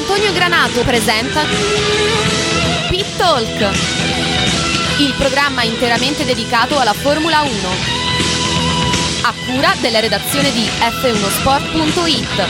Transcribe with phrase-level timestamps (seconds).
[0.00, 1.44] Antonio Granato presenta
[2.88, 3.68] Pit Talk,
[4.98, 7.50] il programma interamente dedicato alla Formula 1.
[9.22, 12.48] A cura della redazione di f1sport.it.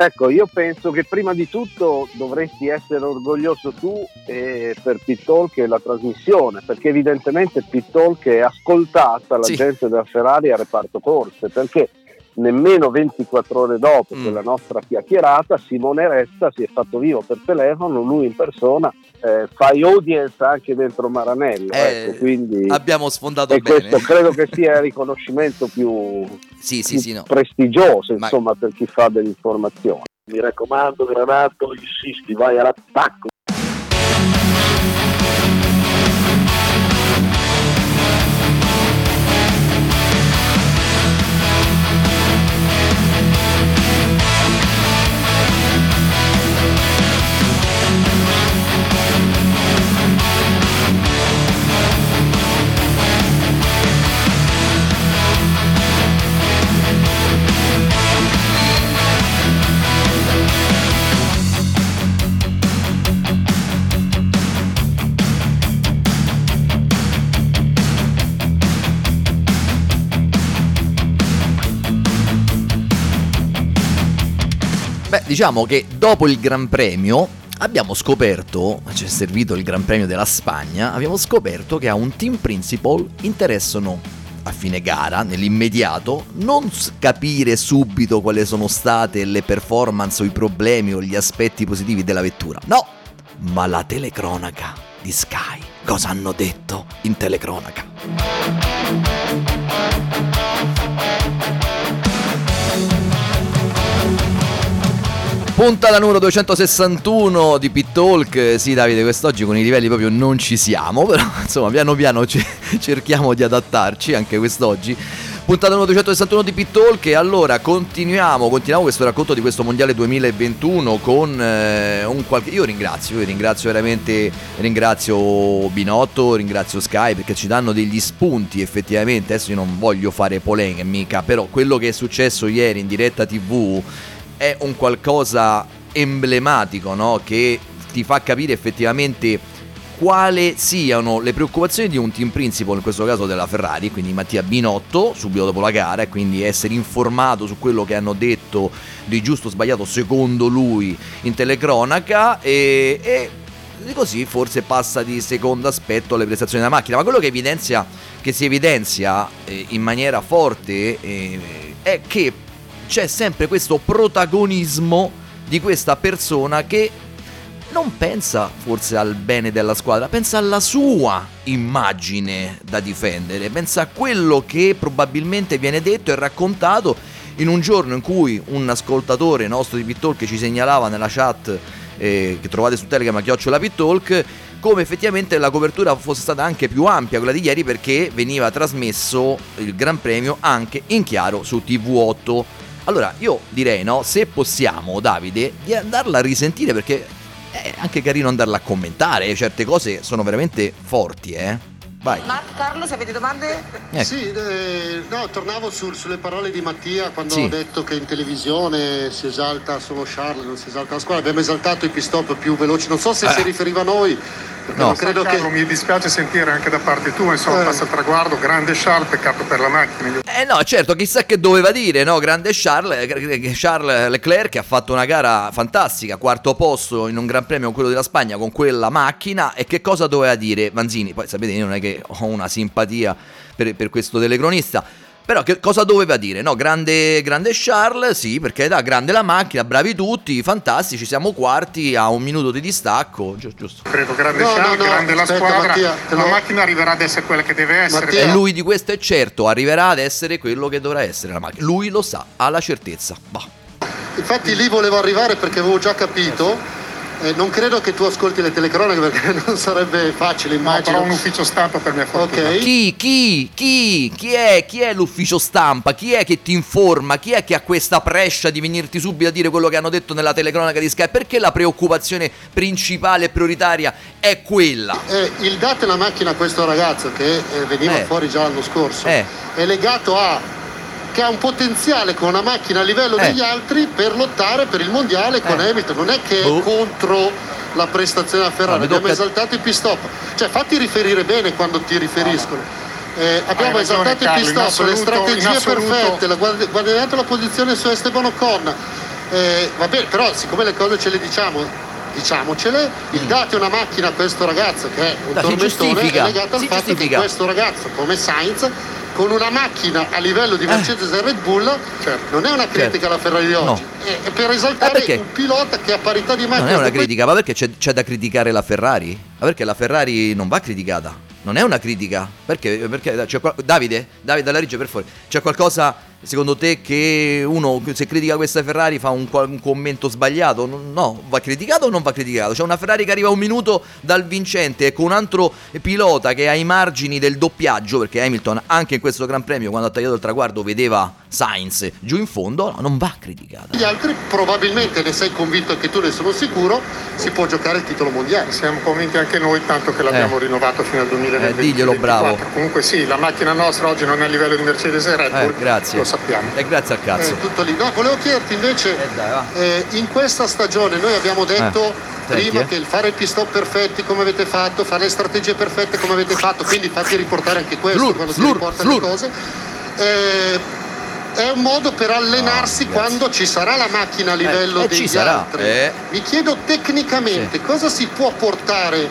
[0.00, 5.66] Ecco, io penso che prima di tutto dovresti essere orgoglioso tu eh, per Pittalk e
[5.66, 9.56] la trasmissione, perché evidentemente Pittalk è ascoltata la Sì.
[9.56, 11.88] gente della Ferrari al reparto corse, perché
[12.34, 14.22] nemmeno 24 ore dopo Mm.
[14.22, 19.48] quella nostra chiacchierata Simone Resta si è fatto vivo per telefono, lui in persona eh,
[19.54, 23.88] fa i audience anche dentro Maranello, Eh, ecco, quindi Abbiamo sfondato e bene.
[23.88, 26.24] questo credo che sia il riconoscimento più,
[26.58, 27.22] Sì, sì, più sì, no.
[27.24, 30.02] prestigioso Ma- insomma per chi fa dell'informazione.
[30.30, 33.28] Mi raccomando, Granato, insisti, vai all'attacco.
[75.28, 77.28] Diciamo che dopo il Gran Premio
[77.58, 82.16] abbiamo scoperto, ci è servito il Gran Premio della Spagna, abbiamo scoperto che a un
[82.16, 84.00] team principal interessano
[84.44, 90.94] a fine gara, nell'immediato, non capire subito quali sono state le performance o i problemi
[90.94, 92.58] o gli aspetti positivi della vettura.
[92.64, 92.86] No,
[93.50, 94.72] ma la telecronaca
[95.02, 95.60] di Sky.
[95.84, 97.84] Cosa hanno detto in telecronaca?
[105.58, 108.60] Puntata numero 261 di Pit Talk.
[108.60, 112.46] Sì, Davide, quest'oggi con i livelli proprio non ci siamo, però insomma, piano piano ci-
[112.78, 114.96] cerchiamo di adattarci anche quest'oggi.
[115.44, 119.94] Puntata numero 261 di Pit Talk e allora continuiamo, continuiamo questo racconto di questo Mondiale
[119.94, 122.50] 2021 con eh, un qualche...
[122.50, 129.32] Io ringrazio, io ringrazio veramente, ringrazio Binotto, ringrazio Sky perché ci danno degli spunti effettivamente,
[129.32, 133.82] adesso io non voglio fare polemica, però quello che è successo ieri in diretta TV
[134.38, 137.20] è un qualcosa emblematico, no?
[137.22, 137.60] Che
[137.92, 139.56] ti fa capire effettivamente
[139.98, 144.44] quali siano le preoccupazioni di un team principal, in questo caso della Ferrari, quindi Mattia
[144.44, 148.70] Binotto, subito dopo la gara, e quindi essere informato su quello che hanno detto
[149.04, 153.30] di giusto o sbagliato secondo lui in telecronaca e, e
[153.92, 157.84] così forse passa di secondo aspetto alle prestazioni della macchina, ma quello che evidenzia
[158.20, 161.40] che si evidenzia eh, in maniera forte eh,
[161.82, 162.32] è che
[162.88, 165.12] c'è sempre questo protagonismo
[165.46, 166.90] di questa persona che
[167.70, 173.86] non pensa forse al bene della squadra, pensa alla sua immagine da difendere, pensa a
[173.86, 176.96] quello che probabilmente viene detto e raccontato
[177.36, 181.56] in un giorno in cui un ascoltatore nostro di Pittalk ci segnalava nella chat
[181.98, 184.24] eh, che trovate su Telegram a chiocciola Pittalk
[184.60, 189.38] come effettivamente la copertura fosse stata anche più ampia quella di ieri perché veniva trasmesso
[189.58, 192.57] il Gran Premio anche in chiaro su TV8
[192.88, 197.06] allora, io direi, no, se possiamo, Davide, di andarla a risentire perché
[197.50, 201.58] è anche carino andarla a commentare, certe cose sono veramente forti, eh.
[202.00, 202.22] Vai.
[202.24, 203.62] Marco, Carlo, se avete domande?
[203.90, 204.04] Ecco.
[204.04, 207.42] Sì, eh, no, tornavo sul- sulle parole di Mattia quando Sì.
[207.42, 211.20] ha detto che in televisione si esalta solo Charles, non si esalta la squadra.
[211.20, 214.16] Abbiamo esaltato i pit stop più veloci, non so se si riferiva a noi,
[214.74, 214.92] No.
[214.92, 215.40] credo che...
[215.48, 217.64] Mi dispiace sentire anche da parte tua, insomma, Eh.
[217.64, 220.20] passa il traguardo, grande Charles, peccato per la macchina.
[220.24, 222.18] Eh no, certo, chissà che doveva dire, no?
[222.18, 227.26] Grande Charles, eh, Charles Leclerc che ha fatto una gara fantastica, quarto posto in un
[227.26, 229.54] Gran Premio, quello della Spagna, con quella macchina.
[229.54, 231.12] E che cosa doveva dire Vanzini?
[231.12, 233.16] Poi sapete, io non è che ho una simpatia
[233.56, 234.84] per, per questo telecronista.
[235.28, 236.40] Però che cosa doveva dire?
[236.40, 241.94] No, grande, grande Charles, sì, perché da grande la macchina, bravi tutti, fantastici, siamo quarti
[241.94, 243.82] a un minuto di distacco, gi- giusto.
[243.90, 245.66] Credo grande No, Charles, no, no, grande la aspetta, squadra.
[245.66, 248.06] Mattia, la macchina arriverà ad essere quella che deve essere.
[248.06, 251.40] Mattia, E lui di questo è certo, arriverà ad essere quello che dovrà essere la
[251.40, 251.62] macchina.
[251.66, 253.14] Lui lo sa, ha la certezza.
[253.28, 253.46] Bah.
[254.14, 256.56] Infatti lì volevo arrivare perché avevo già capito.
[257.22, 260.96] Eh, non credo che tu ascolti le telecronache perché non sarebbe facile, No, immagino.
[260.98, 262.48] però un ufficio stampa per mia fortuna.
[262.48, 262.58] Ok.
[262.58, 265.94] Chi, chi, chi, chi è, chi è l'ufficio stampa?
[265.94, 267.18] Chi è che ti informa?
[267.18, 270.14] Chi è che ha questa prescia di venirti subito a dire quello che hanno detto
[270.14, 271.08] nella telecronaca di Sky?
[271.10, 274.96] Perché la preoccupazione principale e prioritaria è quella?
[275.08, 278.04] Eh, il date la macchina a questo ragazzo che eh, veniva Eh.
[278.04, 279.24] fuori già l'anno scorso Eh.
[279.54, 280.40] è legato a
[281.18, 283.22] che ha un potenziale con una macchina a livello Eh.
[283.26, 285.70] degli altri per lottare per il mondiale con Eh.
[285.70, 285.96] Hamilton.
[285.96, 287.28] Non è che è contro
[287.74, 289.98] la prestazione della Ferrari, No, mi abbiamo tocca- esaltato i pit stop.
[290.36, 292.60] Cioè fatti riferire bene quando ti riferiscono.
[293.16, 296.34] Eh, abbiamo ragione, esaltato i Carlo, pit in stop, le assoluto- strategie assoluto- perfette, la
[296.36, 298.74] guard- guadagnato la posizione su Esteban Ocon.
[299.32, 301.66] Eh, va bene, però siccome le cose ce le diciamo,
[302.14, 305.36] diciamocele, il date una macchina a questo ragazzo che è un Mm.
[305.36, 307.14] Si tormentone è legato al si fatto giustifica.
[307.16, 308.70] che questo ragazzo come Sainz
[309.18, 311.64] con una macchina a livello di Mercedes e Red Bull
[312.00, 312.30] Certo.
[312.30, 313.06] non è una critica Certo.
[313.06, 313.88] alla Ferrari di oggi, No.
[314.04, 315.14] è, è per Ah, esaltare perché?
[315.16, 317.92] un pilota che a parità di macchina Non è una critica, ma perché c'è, c'è
[317.92, 319.18] da criticare la Ferrari?
[319.38, 321.16] Ma perché la Ferrari non va criticata?
[321.42, 322.28] Non è una critica.
[322.46, 322.76] Perché?
[322.88, 324.06] perché qual- Davide?
[324.20, 325.06] Davide dalla Regia, per favore.
[325.28, 330.66] C'è qualcosa, secondo te, che uno, se critica questa Ferrari, fa un, un commento sbagliato?
[330.66, 332.52] No, va criticato o non va criticato?
[332.54, 336.48] C'è una Ferrari che arriva un minuto dal vincente e con un altro pilota che
[336.48, 340.14] ha i margini del doppiaggio, perché Hamilton, anche in questo Gran Premio, quando ha tagliato
[340.14, 343.76] il traguardo, vedeva Sainz giù in fondo, no, non va criticata.
[343.76, 346.80] gli altri probabilmente ne sei convinto anche tu ne sono sicuro
[347.16, 350.40] si può giocare il titolo mondiale Siamo convinti anche noi, tanto che l'abbiamo Eh.
[350.40, 351.58] rinnovato fino al 2020.
[351.58, 352.38] Eh, diglielo, bravo.
[352.54, 355.50] Comunque sì, la macchina nostra oggi non è a livello di Mercedes e Red Bull,
[355.50, 355.98] Eh, grazie.
[356.08, 356.50] Sappiamo.
[356.54, 357.30] E grazie al cazzo.
[357.30, 357.74] Eh, tutto lì.
[357.76, 361.92] No, volevo chiederti invece, Eh, dai, eh, in questa stagione noi abbiamo detto Eh,
[362.26, 362.66] senti, prima eh.
[362.66, 366.14] che il fare i pit stop perfetti come avete fatto, fare le strategie perfette come
[366.14, 369.02] avete fatto, quindi fatti riportare anche questo Slur, quando si riportano slur.
[369.02, 369.30] le cose.
[369.96, 370.76] Eh,
[371.34, 375.16] è un modo per allenarsi Ah, quando ci sarà la macchina a livello eh, degli
[375.16, 375.62] altri.
[375.62, 375.92] eh.
[376.10, 377.62] Mi chiedo tecnicamente Sì.
[377.62, 379.08] cosa si può portare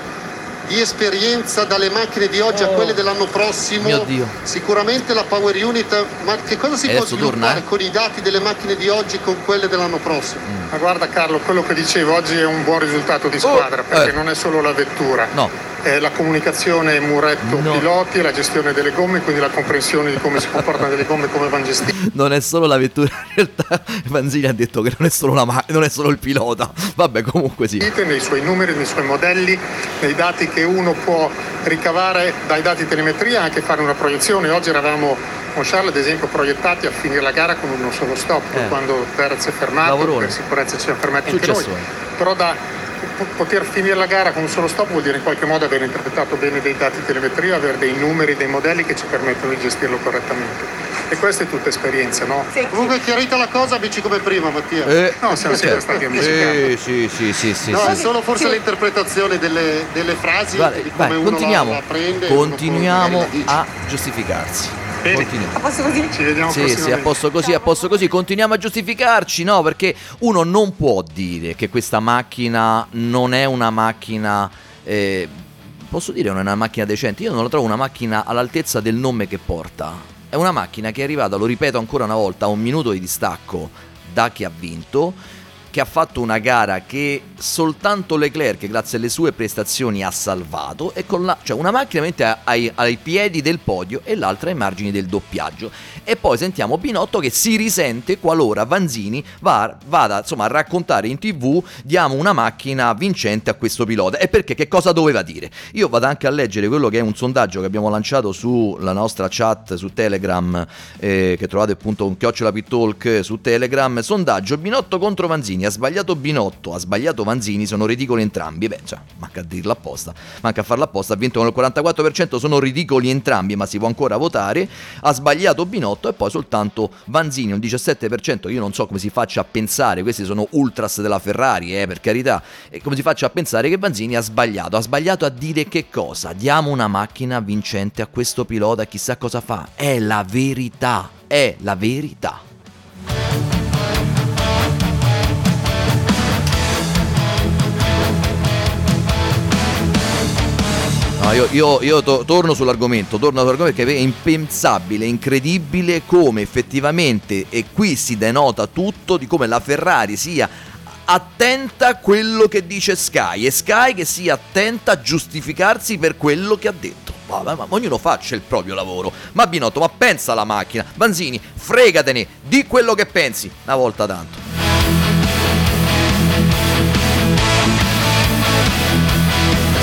[0.67, 3.83] di esperienza dalle macchine di oggi a quelle dell'anno prossimo.
[3.83, 3.87] Oh.
[3.87, 4.27] Mio Dio.
[4.43, 7.63] Sicuramente la Power Unit, ma che cosa si E può adesso torna, sviluppare eh.
[7.63, 10.41] con i dati delle macchine di oggi con quelle dell'anno prossimo?
[10.47, 10.69] Mm.
[10.71, 14.13] Ma guarda Carlo, quello che dicevo oggi è un buon risultato di squadra, perché eh.
[14.13, 15.49] non è solo la vettura, No.
[15.95, 17.71] È la comunicazione muretto No.
[17.71, 21.47] piloti, la gestione delle gomme, quindi la comprensione di come si comportano delle gomme come
[21.49, 21.93] vanno gestite.
[22.13, 25.45] Non è solo la vettura, in realtà Vanzini ha detto che non è solo la
[25.45, 26.71] ma- non è solo il pilota.
[26.95, 27.77] Vabbè, comunque sì.
[28.05, 29.57] nei suoi numeri, nei suoi modelli,
[30.01, 31.29] nei dati che uno può
[31.63, 34.49] ricavare dai dati telemetria anche fare una proiezione.
[34.49, 35.15] Oggi eravamo
[35.53, 38.67] con Charles ad esempio proiettati a finire la gara con uno solo stop, Eh.
[38.67, 40.25] quando Perez è fermato, Lavorone.
[40.25, 41.55] per sicurezza ci siamo fermati anche noi.
[41.55, 41.81] Successone.
[42.17, 42.55] Però da
[43.35, 46.35] poter finire la gara con un solo stop vuol dire in qualche modo aver interpretato
[46.35, 50.85] bene dei dati telemetria, avere dei numeri, dei modelli che ci permettono di gestirlo correttamente.
[51.09, 52.43] E questa è tutta esperienza, no?
[52.69, 54.85] Comunque chiarita la cosa, amici come prima Mattia.
[54.85, 56.27] Eh, No, siamo sempre stati amici.
[56.27, 57.91] Eh, sì, sì, sì, sì, no, sì.
[57.91, 61.69] è solo forse l'interpretazione delle, delle frasi e di come vai, uno continuiamo.
[61.71, 62.27] la, la prende.
[62.27, 64.69] e continuiamo a giustificarsi.
[65.01, 65.15] Bene.
[65.15, 65.57] Continuiamo.
[65.57, 66.07] A posto così?
[66.11, 68.07] Ci vediamo Sì, sì, a posto così, a posto così.
[68.07, 69.61] Continuiamo a giustificarci, no?
[69.61, 74.49] Perché uno non può dire che questa macchina non è una macchina.
[74.83, 75.27] eh,
[75.89, 77.23] posso dire non è una macchina decente?
[77.23, 80.15] Io non la trovo una macchina all'altezza del nome che porta.
[80.29, 82.99] È una macchina che è arrivata, lo ripeto ancora una volta, a un minuto di
[82.99, 83.69] distacco
[84.13, 85.13] da chi ha vinto.
[85.69, 90.93] Che ha fatto una gara che soltanto Leclerc, grazie alle sue prestazioni, ha salvato.
[90.93, 92.05] E con la, cioè una macchina
[92.43, 95.69] ai, ai piedi del podio e l'altra ai margini del doppiaggio.
[96.03, 101.19] E poi sentiamo Pinotto che si risente qualora Vanzini va, vada insomma, a raccontare in
[101.19, 104.17] tv diamo una macchina vincente a questo pilota.
[104.17, 104.55] E perché?
[104.55, 105.51] Che cosa doveva dire?
[105.73, 109.27] Io vado anche a leggere quello che è un sondaggio che abbiamo lanciato sulla nostra
[109.29, 110.65] chat su Telegram,
[110.97, 113.99] eh, che trovate appunto con Chiocciola Pit Talk su Telegram.
[113.99, 115.65] Sondaggio Binotto contro Vanzini.
[115.67, 118.67] Ha sbagliato Binotto, ha sbagliato Vanzini, sono ridicoli entrambi.
[118.67, 121.13] Beh, cioè, manca a dirlo apposta, manca a farlo apposta.
[121.13, 124.67] Ha vinto con il 44%, sono ridicoli entrambi, ma si può ancora votare.
[125.01, 128.49] Ha sbagliato Binotto e poi soltanto Vanzini, un 17%.
[128.49, 131.99] Io non so come si faccia a pensare, questi sono ultras della Ferrari, eh, per
[131.99, 132.41] carità.
[132.69, 134.77] E come si faccia a pensare che Vanzini ha sbagliato?
[134.77, 136.31] Ha sbagliato a dire che cosa?
[136.31, 139.69] Diamo una macchina vincente a questo pilota, chissà cosa fa.
[139.75, 143.56] È la verità, è la verità.
[151.27, 157.47] No, io, io- io to- torno sull'argomento, torno sull'argomento perché è impensabile, incredibile come effettivamente,
[157.49, 160.47] e qui si denota tutto, di come la Ferrari sia
[161.03, 166.55] attenta a quello che dice Sky e Sky che sia attenta a giustificarsi per quello
[166.55, 167.11] che ha detto.
[167.27, 169.11] Vabbè, ma ognuno faccia il proprio lavoro.
[169.33, 170.85] Ma Binotto, ma pensa alla macchina.
[170.93, 173.51] Banzini, fregatene, di quello che pensi.
[173.65, 174.66] Una volta tanto.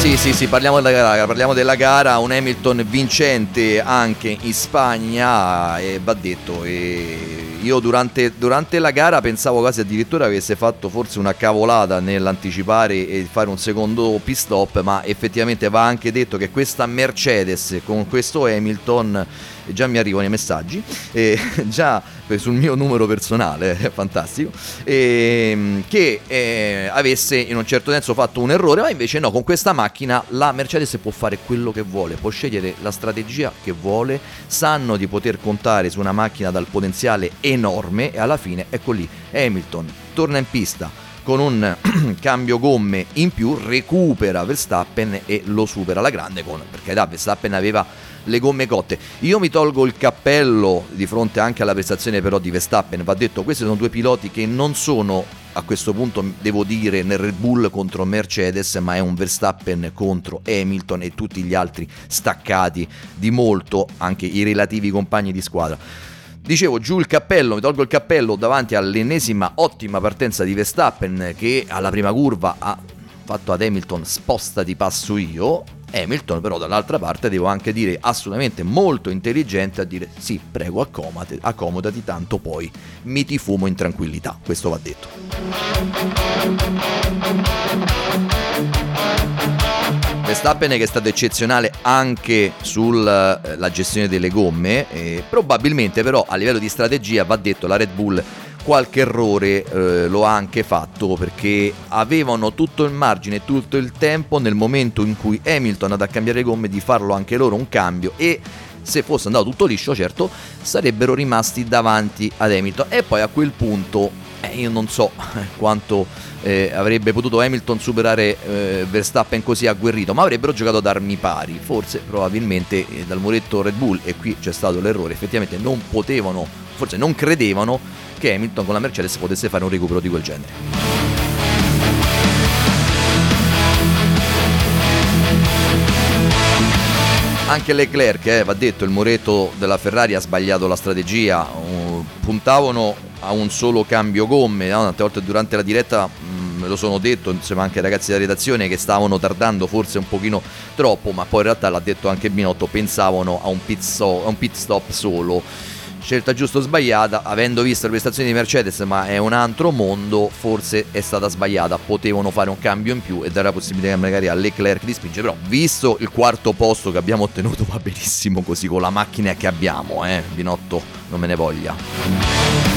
[0.05, 5.79] Sì, sì, sì, parliamo della gara, parliamo della gara, un Hamilton vincente anche in Spagna
[5.79, 11.19] e va detto, e io durante, durante la gara pensavo quasi addirittura avesse fatto forse
[11.19, 16.51] una cavolata nell'anticipare e fare un secondo pit stop, ma effettivamente va anche detto che
[16.51, 19.27] questa Mercedes con questo Hamilton
[19.73, 22.03] già mi arrivano i messaggi, e già
[22.37, 24.51] sul mio numero personale, è fantastico,
[24.83, 29.45] e, che eh, avesse in un certo senso fatto un errore, ma invece no, con
[29.45, 34.21] questa macchina la Mercedes può fare quello che vuole, può scegliere la strategia che vuole,
[34.47, 39.09] sanno di poter contare su una macchina dal potenziale enorme e alla fine ecco lì
[39.33, 40.91] Hamilton torna in pista
[41.23, 41.77] con un
[42.21, 47.55] cambio gomme in più recupera Verstappen e lo supera alla grande con perché da Verstappen
[47.55, 47.85] aveva
[48.25, 48.99] le gomme cotte.
[49.21, 53.43] Io mi tolgo il cappello di fronte anche alla prestazione però di Verstappen, va detto
[53.43, 57.71] questi sono due piloti che non sono a questo punto devo dire nel Red Bull
[57.71, 63.87] contro Mercedes, ma è un Verstappen contro Hamilton e tutti gli altri staccati di molto,
[63.99, 65.79] anche i relativi compagni di squadra.
[66.41, 71.65] Dicevo giù il cappello, mi tolgo il cappello davanti all'ennesima ottima partenza di Verstappen che
[71.69, 72.77] alla prima curva ha
[73.25, 75.65] fatto ad Hamilton sposta di passo io.
[75.95, 81.39] Hamilton però dall'altra parte devo anche dire assolutamente molto intelligente a dire sì prego accomodati,
[81.41, 82.71] accomodati tanto poi
[83.03, 85.09] mi ti fumo in tranquillità, questo va detto.
[90.25, 96.59] Verstappen che è stato eccezionale anche sulla gestione delle gomme, e probabilmente però a livello
[96.59, 98.23] di strategia va detto la Red Bull
[98.65, 104.39] qualche errore eh, lo ha anche fatto perché avevano tutto il margine, tutto il tempo
[104.39, 108.15] nel momento in cui Hamilton andò a cambiare gomme di farlo anche loro un cambio
[108.17, 108.41] e
[108.81, 110.31] se fosse andato tutto liscio certo
[110.61, 112.87] sarebbero rimasti davanti ad Hamilton.
[112.89, 115.11] E poi a quel punto eh, io non so
[115.59, 116.07] quanto
[116.43, 121.61] eh, avrebbe potuto Hamilton superare eh, Verstappen così agguerrito ma avrebbero giocato ad armi pari.
[121.63, 126.47] Forse probabilmente eh, dal muretto Red Bull e qui c'è stato l'errore effettivamente non potevano
[126.77, 127.79] forse non credevano
[128.25, 130.53] che Hamilton con la Mercedes potesse fare un recupero di quel genere.
[137.47, 142.97] Anche Leclerc, eh, va detto, il muretto della Ferrari ha sbagliato la strategia, uh, puntavano
[143.21, 144.85] a un solo cambio gomme, no?
[144.85, 148.21] tante volte durante la diretta mh, me lo sono detto, insieme anche ai ragazzi della
[148.21, 150.41] redazione che stavano tardando forse un pochino
[150.75, 154.29] troppo, ma poi in realtà l'ha detto anche Binotto, pensavano a un pit, so- a
[154.29, 155.43] un pit stop solo
[156.05, 160.29] scelta giusta o sbagliata, avendo visto le prestazioni di Mercedes, ma è un altro mondo,
[160.29, 161.79] forse è stata sbagliata.
[161.79, 165.29] Potevano fare un cambio in più e dare la possibilità magari a Leclerc di spingere.
[165.29, 169.47] Però, visto il quarto posto che abbiamo ottenuto, va benissimo così con la macchina che
[169.47, 170.23] abbiamo, eh.
[170.35, 172.74] Binotto non me ne voglia.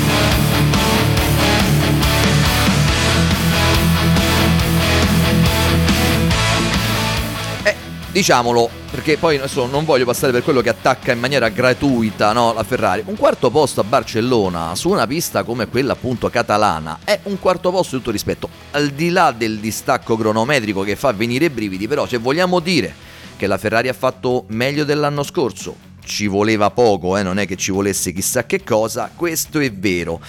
[8.18, 12.52] Diciamolo, perché poi adesso non voglio passare per quello che attacca in maniera gratuita no,
[12.52, 13.04] la Ferrari.
[13.06, 17.70] Un quarto posto a Barcellona su una pista come quella appunto catalana è un quarto
[17.70, 18.50] posto di tutto rispetto.
[18.72, 22.92] Al di là del distacco cronometrico che fa venire i brividi, però se vogliamo dire
[23.38, 27.56] che la Ferrari ha fatto meglio dell'anno scorso, ci voleva poco, eh, non è che
[27.56, 30.20] ci volesse chissà che cosa, questo è vero.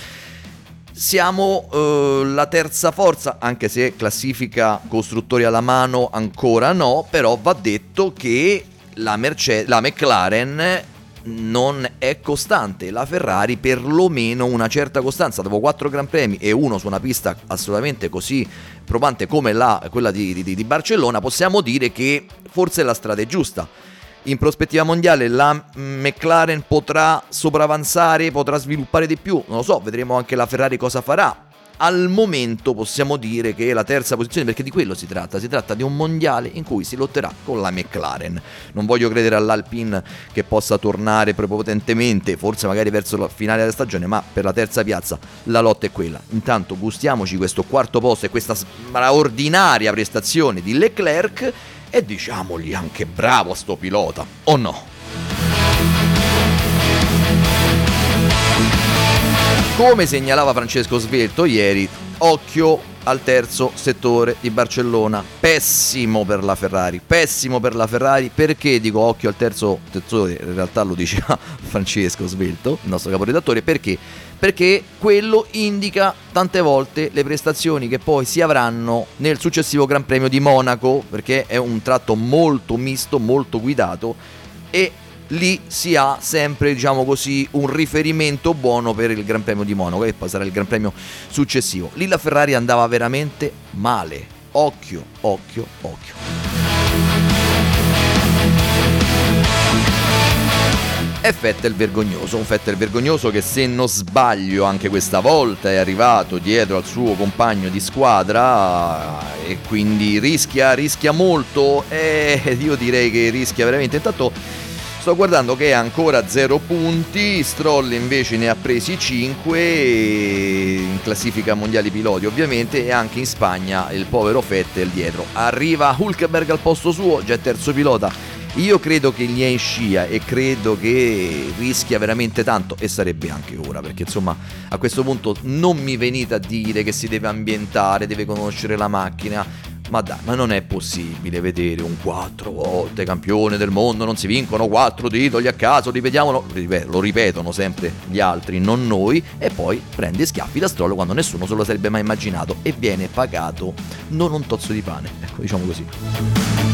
[0.98, 7.52] Siamo eh, la terza forza, anche se classifica costruttori alla mano ancora no, però va
[7.52, 8.64] detto che
[8.94, 10.82] la, Merce- la McLaren
[11.22, 16.78] non è costante, la Ferrari perlomeno una certa costanza, dopo quattro Gran Premi e uno
[16.78, 18.44] su una pista assolutamente così
[18.84, 23.26] probante come la, quella di, di, di Barcellona, possiamo dire che forse la strada è
[23.26, 23.68] giusta
[24.30, 30.16] in prospettiva mondiale la McLaren potrà sopravanzare, potrà sviluppare di più, non lo so, vedremo
[30.16, 31.47] anche la Ferrari cosa farà.
[31.80, 35.75] Al momento possiamo dire che la terza posizione perché di quello si tratta, si tratta
[35.75, 38.42] di un mondiale in cui si lotterà con la McLaren.
[38.73, 44.08] Non voglio credere all'Alpine che possa tornare prepotentemente, forse magari verso la finale della stagione,
[44.08, 46.20] ma per la terza piazza la lotta è quella.
[46.30, 51.52] Intanto gustiamoci questo quarto posto e questa straordinaria prestazione di Leclerc
[51.90, 54.85] e diciamogli anche bravo a sto pilota, o no?
[59.76, 65.25] Come segnalava Francesco Svelto ieri, occhio al terzo settore di Barcellona.
[65.40, 68.30] Pessimo per la Ferrari, pessimo per la Ferrari.
[68.35, 70.38] Perché dico occhio al terzo settore?
[70.40, 73.62] In realtà lo diceva Francesco Svelto, il nostro caporedattore.
[73.62, 73.97] Perché?
[74.38, 80.28] Perché quello indica tante volte le prestazioni che poi si avranno nel successivo Gran Premio
[80.28, 84.14] di Monaco, perché è un tratto molto misto, molto guidato
[84.71, 84.92] e
[85.28, 90.04] lì si ha sempre, diciamo così, un riferimento buono per il Gran Premio di Monaco,
[90.04, 90.92] e poi sarà il Gran Premio
[91.28, 91.90] successivo.
[91.95, 94.37] Lì la Ferrari andava veramente male.
[94.52, 96.47] Occhio, occhio, occhio.
[101.20, 106.38] E Vettel vergognoso, un Vettel vergognoso che se non sbaglio anche questa volta è arrivato
[106.38, 113.30] dietro al suo compagno di squadra e quindi rischia, rischia molto e io direi che
[113.30, 113.96] rischia veramente.
[113.96, 114.32] Intanto
[115.00, 121.54] Sto guardando che ha ancora 0 punti, Stroll invece ne ha presi 5 in classifica
[121.54, 125.25] mondiali piloti ovviamente e anche in Spagna il povero Vettel dietro.
[125.32, 128.38] Arriva Hulkenberg al posto suo, già terzo pilota.
[128.54, 133.30] Io credo che gli è in scia e credo che rischia veramente tanto e sarebbe
[133.30, 134.36] anche ora perché insomma
[134.68, 138.88] a questo punto non mi venite a dire che si deve ambientare, deve conoscere la
[138.88, 139.46] macchina
[139.90, 144.26] ma dai, ma non è possibile vedere un quattro volte campione del mondo, non si
[144.26, 146.44] vincono quattro titoli a caso, ripetiamolo,
[146.86, 151.46] lo ripetono sempre gli altri, non noi, e poi prende schiaffi da Stroll quando nessuno
[151.46, 153.72] se lo sarebbe mai immaginato e viene pagato
[154.08, 156.67] non un tozzo di pane, ecco diciamo così.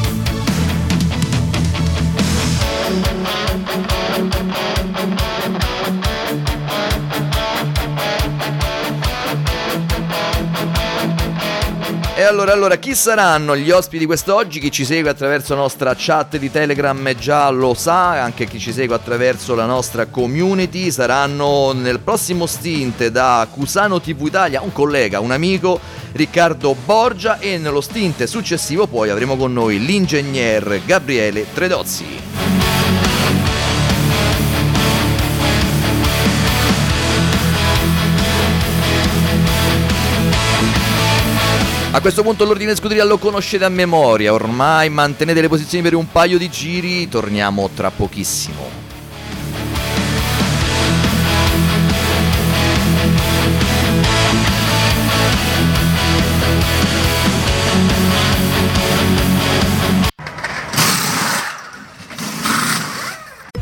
[12.16, 14.58] E allora, allora, chi saranno gli ospiti quest'oggi?
[14.58, 18.72] Chi ci segue attraverso la nostra chat di Telegram già lo sa, anche chi ci
[18.72, 20.90] segue attraverso la nostra community.
[20.90, 25.78] Saranno nel prossimo stint da Cusano TV Italia un collega, un amico,
[26.12, 32.43] Riccardo Borgia e nello stint successivo poi avremo con noi l'ingegner Gabriele Tredozzi.
[41.94, 46.10] A questo punto l'ordine scuderia lo conoscete a memoria, ormai mantenete le posizioni per un
[46.10, 48.83] paio di giri, torniamo tra pochissimo.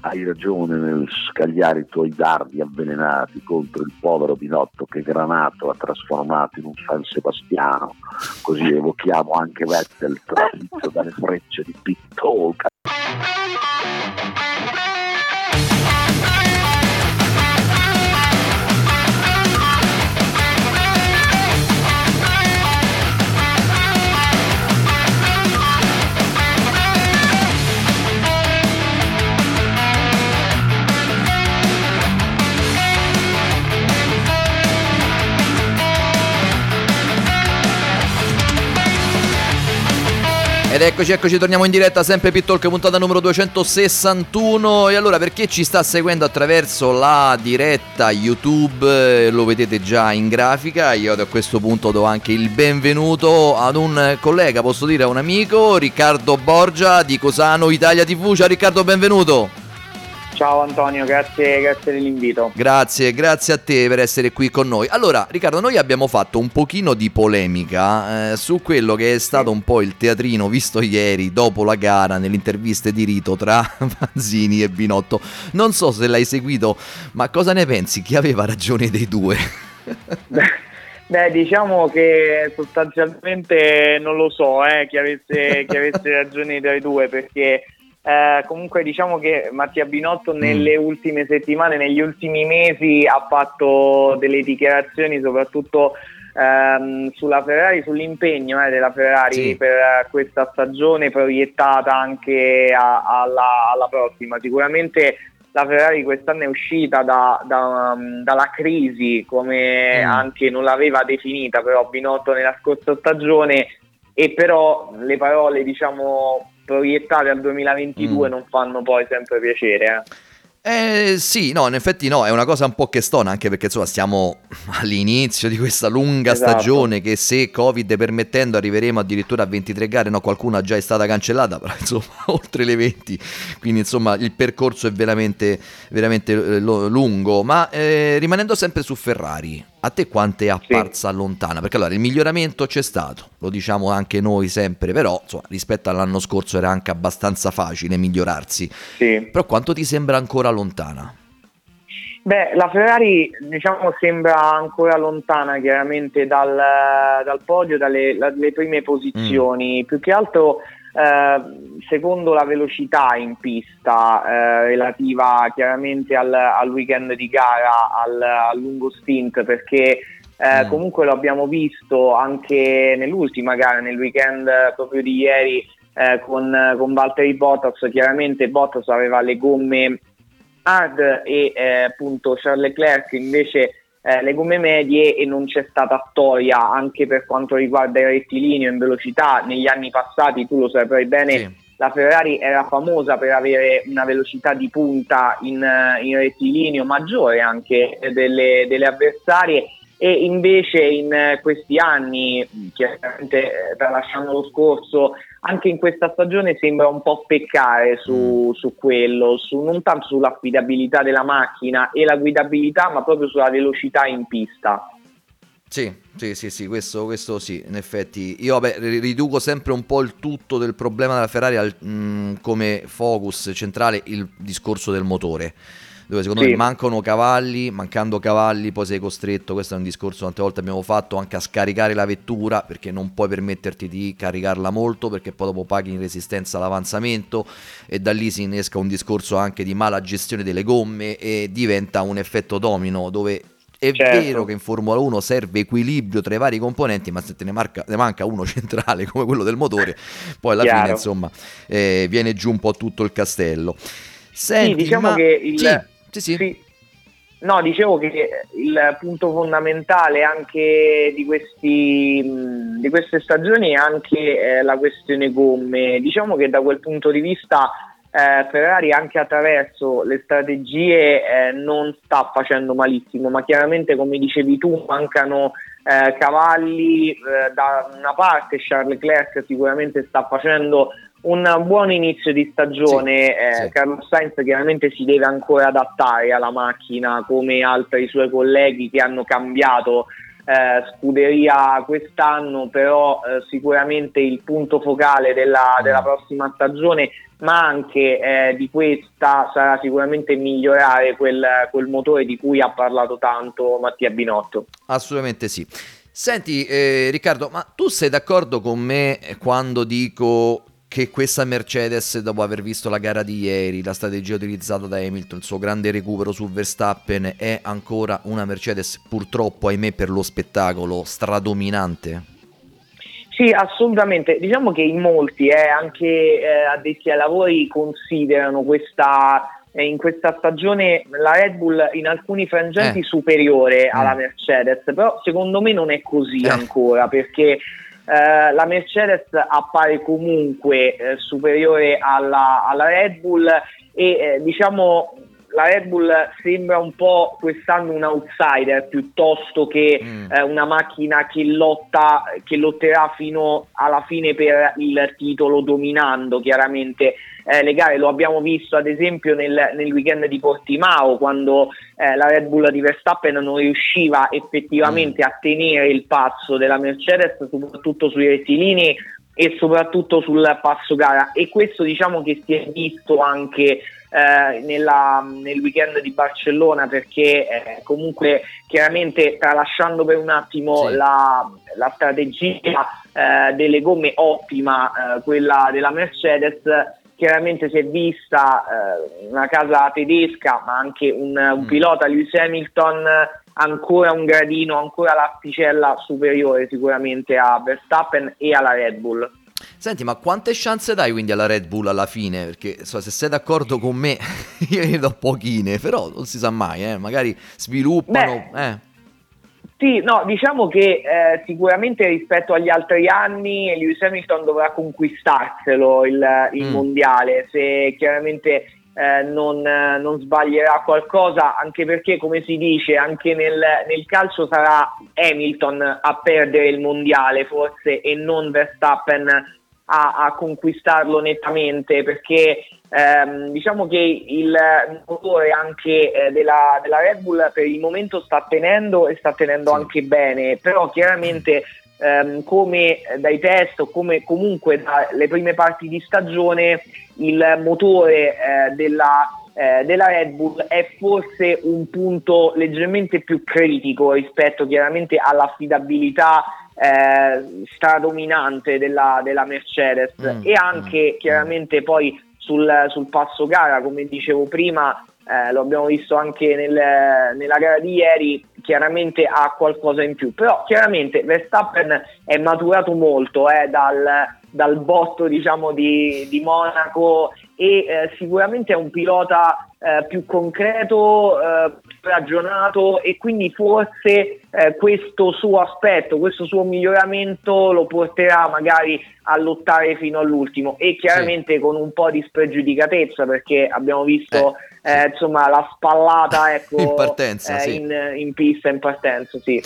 [0.00, 5.74] hai ragione nel scagliare i tuoi dardi avvelenati contro il povero Pinotto che Granato ha
[5.74, 7.94] trasformato in un San Sebastiano,
[8.42, 12.68] così evochiamo anche Vettel trafitto dalle frecce di Pitolca.
[40.78, 44.90] Ed eccoci, eccoci, torniamo in diretta, sempre Pittalk, puntata numero 261.
[44.90, 48.86] E allora, per chi ci sta seguendo attraverso la diretta YouTube,
[49.26, 53.74] eh, lo vedete già in grafica, io a questo punto do anche il benvenuto ad
[53.74, 58.36] un collega, posso dire a un amico, Riccardo Borgia di Cosano Italia TV.
[58.36, 59.67] Ciao Riccardo, benvenuto.
[60.38, 62.52] Ciao Antonio, grazie, grazie dell'invito.
[62.54, 64.86] Grazie, grazie a te per essere qui con noi.
[64.88, 69.50] Allora, Riccardo, noi abbiamo fatto un pochino di polemica eh, su quello che è stato
[69.50, 74.62] un po' il teatrino visto ieri dopo la gara nelle interviste di rito tra Manzini
[74.62, 75.20] e Binotto.
[75.54, 76.76] Non so se l'hai seguito,
[77.14, 78.00] ma cosa ne pensi?
[78.02, 79.36] Chi aveva ragione dei due?
[81.08, 87.08] Beh, diciamo che sostanzialmente non lo so eh, chi, avesse, chi avesse ragione dei due
[87.08, 87.64] perché
[88.08, 90.38] eh, comunque diciamo che Mattia Binotto Mm.
[90.38, 95.92] nelle ultime settimane, negli ultimi mesi ha fatto delle dichiarazioni soprattutto
[96.34, 99.56] ehm, sulla Ferrari, sull'impegno eh, della Ferrari Sì.
[99.56, 104.38] per eh, questa stagione proiettata anche a- alla, alla prossima.
[104.40, 105.16] Sicuramente
[105.52, 110.08] la Ferrari quest'anno è uscita da- da, um, dalla crisi come Mm.
[110.08, 113.66] anche non l'aveva definita però Binotto nella scorsa stagione
[114.14, 118.30] e però le parole diciamo proiettate al 2022 Mm.
[118.30, 120.26] non fanno poi sempre piacere eh.
[120.60, 123.66] Eh sì, no, in effetti no, è una cosa un po' che stona, anche perché
[123.66, 124.40] insomma stiamo
[124.80, 126.50] all'inizio di questa lunga Esatto.
[126.50, 131.06] stagione che se Covid permettendo arriveremo addirittura a 23 gare, no, qualcuna già è stata
[131.06, 133.18] cancellata, però insomma oltre le 20,
[133.60, 135.58] quindi insomma il percorso è veramente,
[135.90, 141.60] veramente eh, lungo, ma eh, rimanendo sempre su Ferrari, a te quanto è apparsa lontana?
[141.60, 146.18] Perché allora il miglioramento c'è stato, lo diciamo anche noi sempre, però insomma rispetto all'anno
[146.18, 149.28] scorso era anche abbastanza facile migliorarsi, Sì.
[149.30, 151.14] però quanto ti sembra ancora lontana?
[152.22, 156.54] Beh, la Ferrari diciamo sembra ancora lontana chiaramente dal,
[157.24, 160.58] dal podio, dalle dalle prime posizioni, più che altro
[160.98, 168.20] eh, secondo la velocità in pista eh, relativa chiaramente al, al weekend di gara, al,
[168.20, 170.00] al lungo stint, perché
[170.40, 170.68] eh, Mm.
[170.68, 176.94] comunque lo abbiamo visto anche nell'ultima gara, nel weekend proprio di ieri eh, con, con
[176.94, 180.00] Valtteri Bottas, chiaramente Bottas aveva le gomme
[180.62, 186.08] hard e eh, appunto Charles Leclerc invece eh, le gomme medie e non c'è stata
[186.10, 189.42] storia anche per quanto riguarda il rettilineo in velocità.
[189.46, 194.52] Negli anni passati tu lo saprai bene la Ferrari era famosa per avere una velocità
[194.54, 201.40] di punta in, eh, in rettilineo maggiore anche delle, delle avversarie e invece in eh,
[201.42, 207.98] questi anni, chiaramente eh, tralasciando lo scorso, anche in questa stagione sembra un po' peccare
[207.98, 213.50] su, su quello, su, non tanto sull'affidabilità della macchina e la guidabilità, ma proprio sulla
[213.50, 214.88] velocità in pista.
[215.68, 218.36] Sì, sì, sì, sì, questo, questo sì, in effetti.
[218.44, 222.40] Io vabbè, ri- riduco sempre un po' il tutto del problema della Ferrari al- mh,
[222.40, 225.54] come focus centrale il discorso del motore.
[226.10, 226.48] Dove secondo Sì.
[226.48, 230.60] me mancano cavalli, mancando cavalli poi sei costretto, questo è un discorso che tante volte
[230.60, 235.32] abbiamo fatto, anche a scaricare la vettura perché non puoi permetterti di caricarla molto perché
[235.32, 237.46] poi dopo paghi in resistenza all'avanzamento
[237.84, 242.00] e da lì si innesca un discorso anche di mala gestione delle gomme e diventa
[242.00, 243.42] un effetto domino dove
[243.78, 244.18] è Certo.
[244.18, 247.52] vero che in Formula 1 serve equilibrio tra i vari componenti, ma se te ne,
[247.52, 249.94] marca- ne manca uno centrale come quello del motore,
[250.40, 250.78] poi alla Chiaro.
[250.80, 251.30] fine insomma
[251.66, 253.76] eh, viene giù un po' tutto il castello.
[254.32, 255.58] Senti, sì, diciamo ma- che il...
[255.58, 255.78] Sì,
[256.20, 256.66] sì, sì.
[257.40, 262.20] No, dicevo che il punto fondamentale anche di, questi,
[262.80, 264.18] di queste stagioni è anche
[264.58, 266.00] eh, la questione gomme.
[266.00, 267.70] Diciamo che da quel punto di vista
[268.10, 274.58] eh, Ferrari anche attraverso le strategie eh, non sta facendo malissimo, ma chiaramente come dicevi
[274.58, 275.52] tu mancano
[275.84, 280.90] eh, cavalli eh, da una parte Charles Leclerc sicuramente sta facendo
[281.22, 287.24] un buon inizio di stagione, eh, Carlos Sainz chiaramente si deve ancora adattare alla macchina
[287.26, 290.06] come altri suoi colleghi che hanno cambiato
[290.44, 298.18] eh, scuderia quest'anno, però eh, sicuramente il punto focale della, della prossima stagione, ma anche
[298.18, 304.10] eh, di questa sarà sicuramente migliorare quel, quel motore di cui ha parlato tanto Mattia
[304.10, 304.66] Binotto.
[304.86, 305.66] Assolutamente sì.
[306.10, 312.42] Senti eh, Riccardo, ma tu sei d'accordo con me quando dico che questa Mercedes, dopo
[312.42, 316.32] aver visto la gara di ieri, la strategia utilizzata da Hamilton, il suo grande recupero
[316.32, 322.22] su Verstappen, è ancora una Mercedes purtroppo, ahimè, per lo spettacolo stradominante?
[323.36, 324.38] Sì, assolutamente.
[324.40, 326.06] Diciamo che in molti, eh, anche
[326.40, 332.48] eh, addetti ai lavori, considerano questa, eh, in questa stagione la Red Bull in alcuni
[332.48, 333.04] frangenti Eh.
[333.04, 334.18] superiore alla Mm.
[334.18, 336.48] Mercedes, però secondo me non è così Eh.
[336.48, 337.58] ancora perché
[338.10, 343.46] eh, la Mercedes appare comunque eh, superiore alla, alla Red Bull
[343.94, 345.14] e eh, diciamo
[345.54, 346.10] la Red Bull
[346.42, 350.30] sembra un po' quest'anno un outsider piuttosto che Mm.
[350.30, 357.14] eh, una macchina che lotta, che lotterà fino alla fine per il titolo dominando chiaramente
[357.50, 357.96] eh, le gare.
[357.96, 362.68] Lo abbiamo visto ad esempio nel, nel weekend di Portimao quando eh, la Red Bull
[362.70, 368.94] di Verstappen non riusciva effettivamente a tenere il passo della Mercedes, soprattutto sui rettilinei
[369.34, 373.80] e soprattutto sul passo gara e questo diciamo che si è visto anche
[374.10, 380.94] eh, nella- nel weekend di Barcellona perché eh, comunque chiaramente tralasciando per un attimo Sì.
[380.96, 386.62] la, la strategia eh, delle gomme ottima, eh, quella della Mercedes,
[387.18, 391.66] chiaramente si è vista eh, una casa tedesca ma anche un, un Mm.
[391.66, 393.04] pilota Lewis Hamilton
[393.54, 399.28] ancora un gradino, ancora l'asticella superiore sicuramente a Verstappen e alla Red Bull.
[399.76, 402.44] Senti, ma quante chance dai quindi alla Red Bull alla fine?
[402.44, 404.16] Perché insomma, se sei d'accordo con me,
[404.70, 408.50] io ne do pochine, però non si sa mai, eh, magari sviluppano...
[408.54, 408.86] eh.
[409.78, 416.48] Sì, no, diciamo che eh, sicuramente rispetto agli altri anni Lewis Hamilton dovrà conquistarselo il,
[416.52, 416.72] il Mm.
[416.72, 418.64] mondiale, se chiaramente
[418.94, 424.94] eh, non, non sbaglierà qualcosa, anche perché come si dice anche nel, nel calcio sarà
[425.14, 429.57] Hamilton a perdere il mondiale forse e non Verstappen
[429.90, 434.56] a, a conquistarlo nettamente perché ehm, diciamo che il
[435.06, 439.72] motore anche eh, della, della Red Bull per il momento sta tenendo e sta tenendo
[439.72, 441.64] anche bene però chiaramente
[441.98, 446.82] ehm, come dai test o come comunque dalle prime parti di stagione
[447.16, 449.26] il motore eh, della
[449.58, 456.44] eh, della Red Bull è forse un punto leggermente più critico rispetto chiaramente all'affidabilità
[456.80, 460.14] eh, stradominante della, della Mercedes.
[460.20, 465.86] Mm, e anche chiaramente poi sul, sul passo gara, come dicevo prima, eh, lo abbiamo
[465.86, 472.02] visto anche nel- nella gara di ieri, chiaramente ha qualcosa in più, però chiaramente Verstappen
[472.24, 474.04] è maturato molto eh, dal,
[474.50, 481.40] dal botto diciamo di, di Monaco e eh, sicuramente è un pilota eh, più concreto,
[481.40, 489.00] eh, ragionato e quindi forse eh, questo suo aspetto, questo suo miglioramento lo porterà magari
[489.22, 495.08] a lottare fino all'ultimo e chiaramente con un po' di spregiudicatezza perché abbiamo visto eh,
[495.08, 497.74] insomma la spallata ecco, In partenza, eh, sì.
[497.76, 499.62] in, in pista in partenza sì.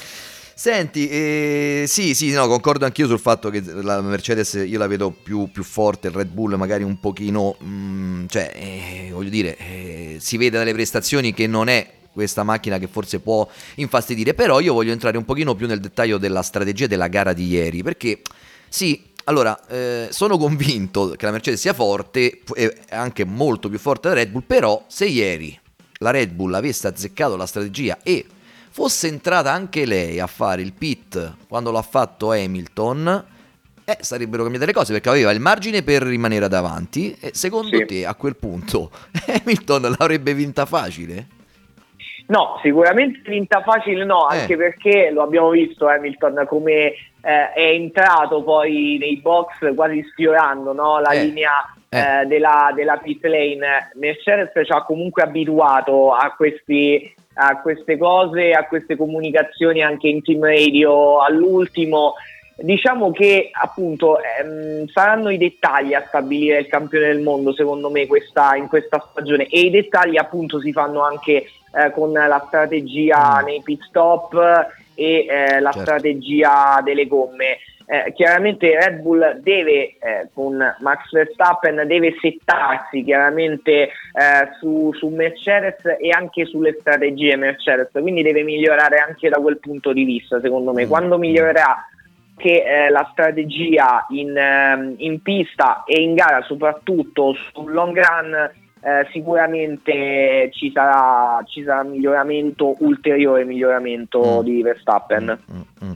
[0.54, 5.10] Senti, eh, sì, sì, no, concordo anch'io sul fatto che la Mercedes io la vedo
[5.10, 10.16] più, più forte, il Red Bull magari un pochino, mm, cioè, eh, voglio dire, eh,
[10.20, 14.74] si vede dalle prestazioni che non è questa macchina che forse può infastidire, però io
[14.74, 18.20] voglio entrare un pochino più nel dettaglio della strategia della gara di ieri, perché
[18.68, 24.08] sì, allora, eh, sono convinto che la Mercedes sia forte e anche molto più forte
[24.08, 25.58] della Red Bull, però se ieri
[25.98, 28.26] la Red Bull avesse azzeccato la strategia e
[28.70, 33.24] fosse entrata anche lei a fare il pit quando l'ha fatto Hamilton,
[33.84, 37.84] eh, sarebbero cambiate le cose perché aveva il margine per rimanere davanti e secondo Sì.
[37.84, 38.90] te a quel punto
[39.26, 41.26] Hamilton l'avrebbe vinta facile?
[42.26, 44.38] No, sicuramente vinta facile no, Eh.
[44.40, 46.72] anche perché lo abbiamo visto Hamilton come
[47.24, 51.24] eh, è entrato poi nei box quasi sfiorando no, la Eh.
[51.24, 51.50] linea
[51.88, 51.98] Eh.
[52.22, 53.90] eh, della, della pit lane.
[53.94, 60.22] Mercedes ci ha comunque abituato a, questi, a queste cose, a queste comunicazioni anche in
[60.22, 62.14] team radio all'ultimo.
[62.56, 68.06] Diciamo che appunto ehm, saranno i dettagli a stabilire il campione del mondo secondo me
[68.06, 71.32] questa, in questa stagione e i dettagli appunto si fanno anche
[71.74, 73.44] eh, con la strategia Mm.
[73.44, 74.34] nei pit stop
[74.94, 75.80] e eh, la Certo.
[75.80, 77.56] strategia delle gomme.
[77.86, 83.88] Eh, chiaramente Red Bull deve eh, con Max Verstappen deve settarsi chiaramente eh,
[84.60, 89.92] su, su Mercedes e anche sulle strategie Mercedes quindi deve migliorare anche da quel punto
[89.92, 90.88] di vista secondo me Mm.
[90.88, 91.88] quando migliorerà
[92.42, 98.50] che eh, la strategia in, ehm, in pista e in gara soprattutto sul long run
[98.84, 104.44] eh, sicuramente ci sarà, ci sarà miglioramento ulteriore miglioramento Mm.
[104.44, 105.92] di Verstappen Mm, mm.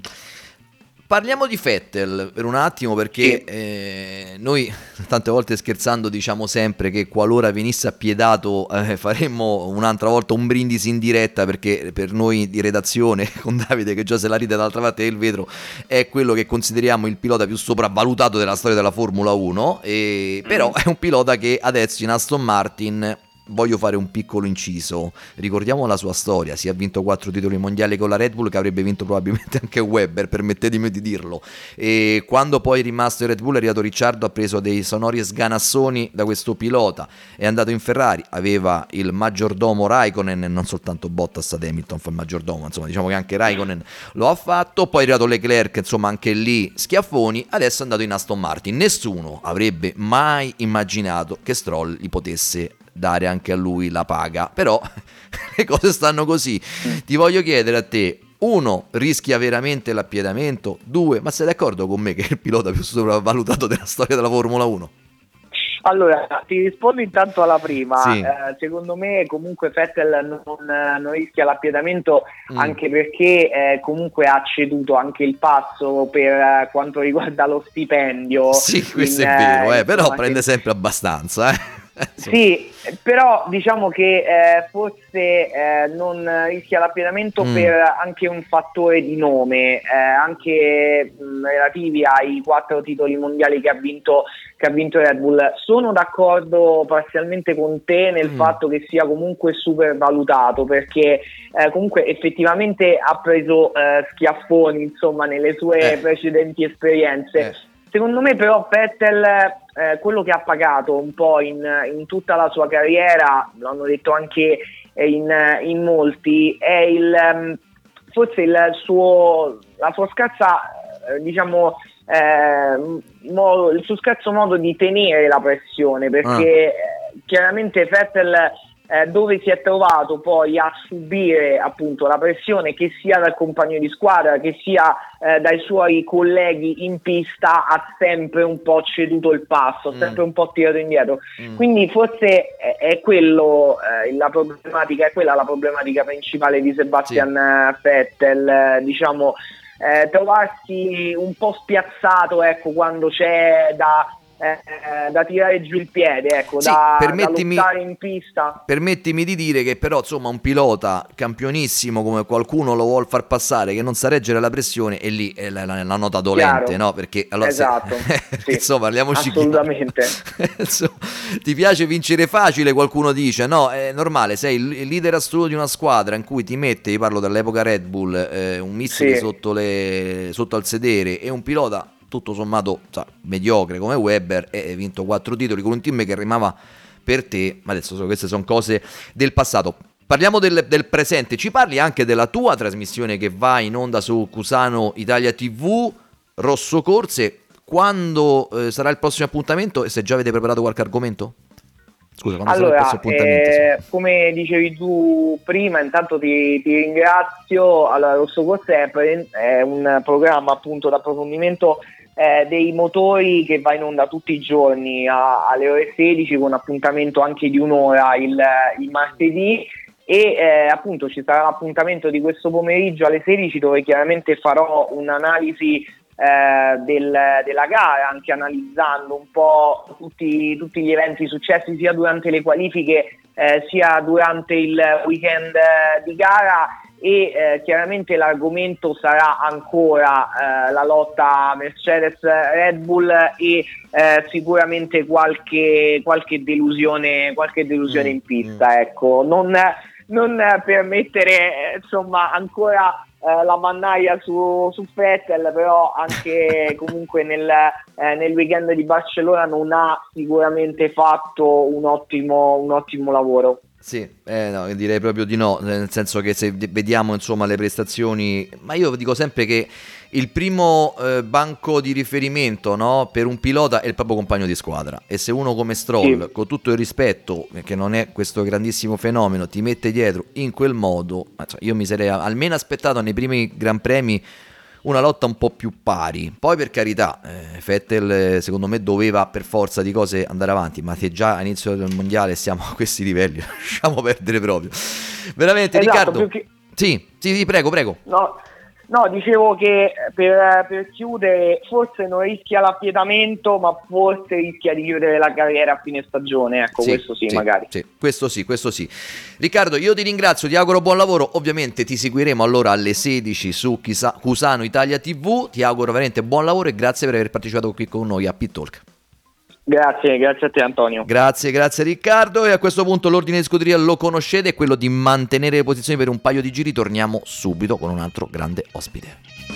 [1.07, 4.73] Parliamo di Vettel per un attimo perché eh, noi
[5.07, 10.88] tante volte scherzando diciamo sempre che qualora venisse appiedato eh, faremmo un'altra volta un brindisi
[10.88, 14.81] in diretta perché per noi di redazione con Davide che già se la ride dall'altra
[14.81, 15.49] parte del vetro
[15.87, 20.73] è quello che consideriamo il pilota più sopravvalutato della storia della Formula 1 e, però
[20.73, 23.16] è un pilota che adesso in Aston Martin
[23.49, 25.13] voglio fare un piccolo inciso.
[25.37, 28.57] Ricordiamo la sua storia, si è vinto quattro titoli mondiali con la Red Bull che
[28.57, 31.43] avrebbe vinto probabilmente anche Webber, permettetemi di dirlo.
[31.75, 35.23] E quando poi è rimasto in Red Bull è arrivato Ricciardo, ha preso dei sonori
[35.23, 41.53] sganassoni da questo pilota, è andato in Ferrari, aveva il maggiordomo Raikkonen, non soltanto Bottas
[41.53, 43.83] ad Hamilton fa il maggiordomo, insomma diciamo che anche Raikkonen
[44.13, 48.13] lo ha fatto, poi è arrivato Leclerc, insomma anche lì schiaffoni, adesso è andato in
[48.13, 48.77] Aston Martin.
[48.77, 54.51] Nessuno avrebbe mai immaginato che Stroll gli potesse dare anche a lui la paga.
[54.53, 54.81] Però
[55.57, 56.61] le cose stanno così.
[57.05, 58.21] Ti voglio chiedere a te.
[58.39, 60.79] Uno, rischia veramente l'appiedamento?
[60.85, 64.29] Due, ma sei d'accordo con me che è il pilota più sopravvalutato della storia della
[64.29, 64.91] Formula 1?
[65.89, 67.97] Allora, ti rispondo intanto alla prima.
[67.99, 68.19] Sì.
[68.19, 72.59] Eh, secondo me comunque Vettel non, non rischia l'appiedamento Mm.
[72.59, 78.53] anche perché eh, comunque ha ceduto anche il passo per eh, quanto riguarda lo stipendio.
[78.53, 81.51] Sì, questo in, è vero, eh, eh, però prende sempre abbastanza.
[82.17, 82.71] Sì,
[83.03, 87.55] però diciamo che eh, forse eh, non rischia l'appiedamento Mm.
[87.55, 89.83] per anche un fattore di nome, eh,
[90.21, 94.25] anche mh, relativi ai quattro titoli mondiali che ha vinto
[94.59, 95.39] che ha vinto Red Bull.
[95.57, 98.37] Sono d'accordo parzialmente con te nel Mm.
[98.37, 101.21] fatto che sia comunque super valutato perché
[101.53, 105.99] eh, comunque effettivamente ha preso eh, schiaffoni insomma nelle sue Eh.
[105.99, 107.55] precedenti esperienze.
[107.97, 112.51] Secondo me però Vettel eh, quello che ha pagato un po' in, in tutta la
[112.51, 114.59] sua carriera, l'hanno detto anche
[114.93, 115.33] eh, in,
[115.63, 117.59] in molti, è il, ehm,
[118.13, 120.61] forse il suo, la sua scarsa,
[121.09, 126.73] eh, diciamo, eh, mo- il suo scarso modo di tenere la pressione perché eh,
[127.25, 128.53] chiaramente Vettel
[128.88, 133.79] eh, dove si è trovato poi a subire appunto la pressione che sia dal compagno
[133.79, 139.33] di squadra che sia eh, dai suoi colleghi in pista ha sempre un po' ceduto
[139.33, 139.99] il passo, ha Mm.
[140.01, 141.18] sempre un po' tirato indietro.
[141.40, 141.57] Mm.
[141.57, 147.37] Quindi forse è, è quello eh, la problematica, è quella la problematica principale di Sebastian
[147.37, 149.35] eh, Vettel, eh, diciamo
[149.79, 154.07] eh, trovarsi un po' spiazzato ecco, quando c'è da,
[154.38, 158.62] eh, da tirare giù il piede, ecco, Sì, da, da permettimi- lottare in pista.
[158.66, 163.75] Permettimi di dire che però insomma un pilota campionissimo come qualcuno lo vuol far passare
[163.75, 166.85] che non sa reggere la pressione e lì è la, la- la nota dolente Chiaro.
[166.85, 166.92] no?
[166.92, 170.03] perché allora se- Esatto, perché, sì, insomma parliamoci assolutamente.
[170.59, 170.92] Insomma,
[171.42, 175.66] ti piace vincere facile qualcuno dice no è normale sei il leader assoluto di una
[175.66, 179.18] squadra in cui ti mette io parlo dell'epoca Red Bull eh, un missile Sì.
[179.20, 184.71] sotto, le- sotto al sedere e un pilota tutto sommato sa, mediocre come Weber e
[184.71, 186.55] hai vinto quattro titoli con un team che rimava
[187.03, 191.51] per te ma adesso so- queste sono cose del passato Parliamo del, del presente, ci
[191.51, 195.92] parli anche della tua trasmissione che va in onda su Cusano Italia TV,
[196.35, 201.35] Rosso Corse, quando eh, sarà il prossimo appuntamento e se già avete preparato qualche argomento?
[202.14, 203.51] Scusa, quando sarà il Allora, prossimo appuntamento?
[203.51, 207.88] eh, come dicevi tu prima, intanto ti, ti ringrazio.
[207.88, 211.81] Allora, Rosso Corse è, è un programma appunto d'approfondimento
[212.19, 216.55] eh, dei motori che va in onda tutti i giorni a- alle ore 16 con
[216.55, 218.35] appuntamento anche di un'ora il,
[218.79, 219.67] il martedì.
[220.09, 225.85] E eh, appunto ci sarà l'appuntamento di questo pomeriggio alle 16 dove chiaramente farò un'analisi
[226.19, 232.31] eh, del- della gara, anche analizzando un po' tutti, tutti gli eventi successi sia durante
[232.31, 239.39] le qualifiche eh, sia durante il weekend eh, di gara e eh, chiaramente l'argomento sarà
[239.39, 240.29] ancora
[240.69, 248.81] eh, la lotta Mercedes-Red Bull e eh, sicuramente qualche, qualche delusione, qualche delusione in pista.
[248.81, 249.23] Ecco.
[249.27, 249.55] Non,
[250.07, 257.25] non per mettere eh, insomma ancora eh, la mannaia su, su Vettel, però anche comunque
[257.25, 263.61] nel, eh, nel weekend di Barcellona non ha sicuramente fatto un ottimo, un ottimo lavoro.
[263.87, 268.49] Sì, eh, no, direi proprio di no, nel senso che se vediamo insomma le prestazioni,
[268.62, 269.68] ma io dico sempre che
[270.11, 274.57] il primo eh, banco di riferimento no, per un pilota è il proprio compagno di
[274.57, 276.33] squadra e se uno come Stroll, Sì.
[276.33, 280.51] con tutto il rispetto, eh, che non è questo grandissimo fenomeno, ti mette dietro in
[280.51, 284.20] quel modo, cioè, io mi sarei almeno aspettato nei primi Gran Premi
[284.87, 286.35] una lotta un po' più pari.
[286.38, 290.83] Poi per carità, eh, Vettel eh, secondo me doveva per forza di cose andare avanti,
[290.83, 294.70] ma se già a inizio del mondiale siamo a questi livelli, lasciamo perdere proprio.
[295.35, 296.29] Veramente Esatto, Riccardo.
[296.29, 297.96] che- Sì, sì, sì, prego, prego.
[298.05, 298.40] No,
[298.87, 305.18] no, dicevo che per, per chiudere forse non rischia l'appietamento, ma forse rischia di chiudere
[305.18, 306.64] la carriera a fine stagione.
[306.64, 307.66] Ecco, questo sì, magari.
[307.68, 308.88] Sì, questo sì, questo sì.
[309.38, 311.31] Riccardo, io ti ringrazio, ti auguro buon lavoro.
[311.35, 313.81] Ovviamente ti seguiremo allora alle 16 su
[314.20, 315.51] Cusano Italia TV.
[315.51, 318.53] Ti auguro veramente buon lavoro e grazie per aver partecipato qui con noi a Pit
[318.53, 318.96] Talk.
[319.69, 321.05] Grazie, grazie a te Antonio.
[321.05, 322.45] Grazie, grazie Riccardo.
[322.45, 325.99] E a questo punto l'ordine di scuderia lo conoscete, è quello di mantenere le posizioni
[325.99, 326.71] per un paio di giri.
[326.71, 329.56] Torniamo subito con un altro grande ospite.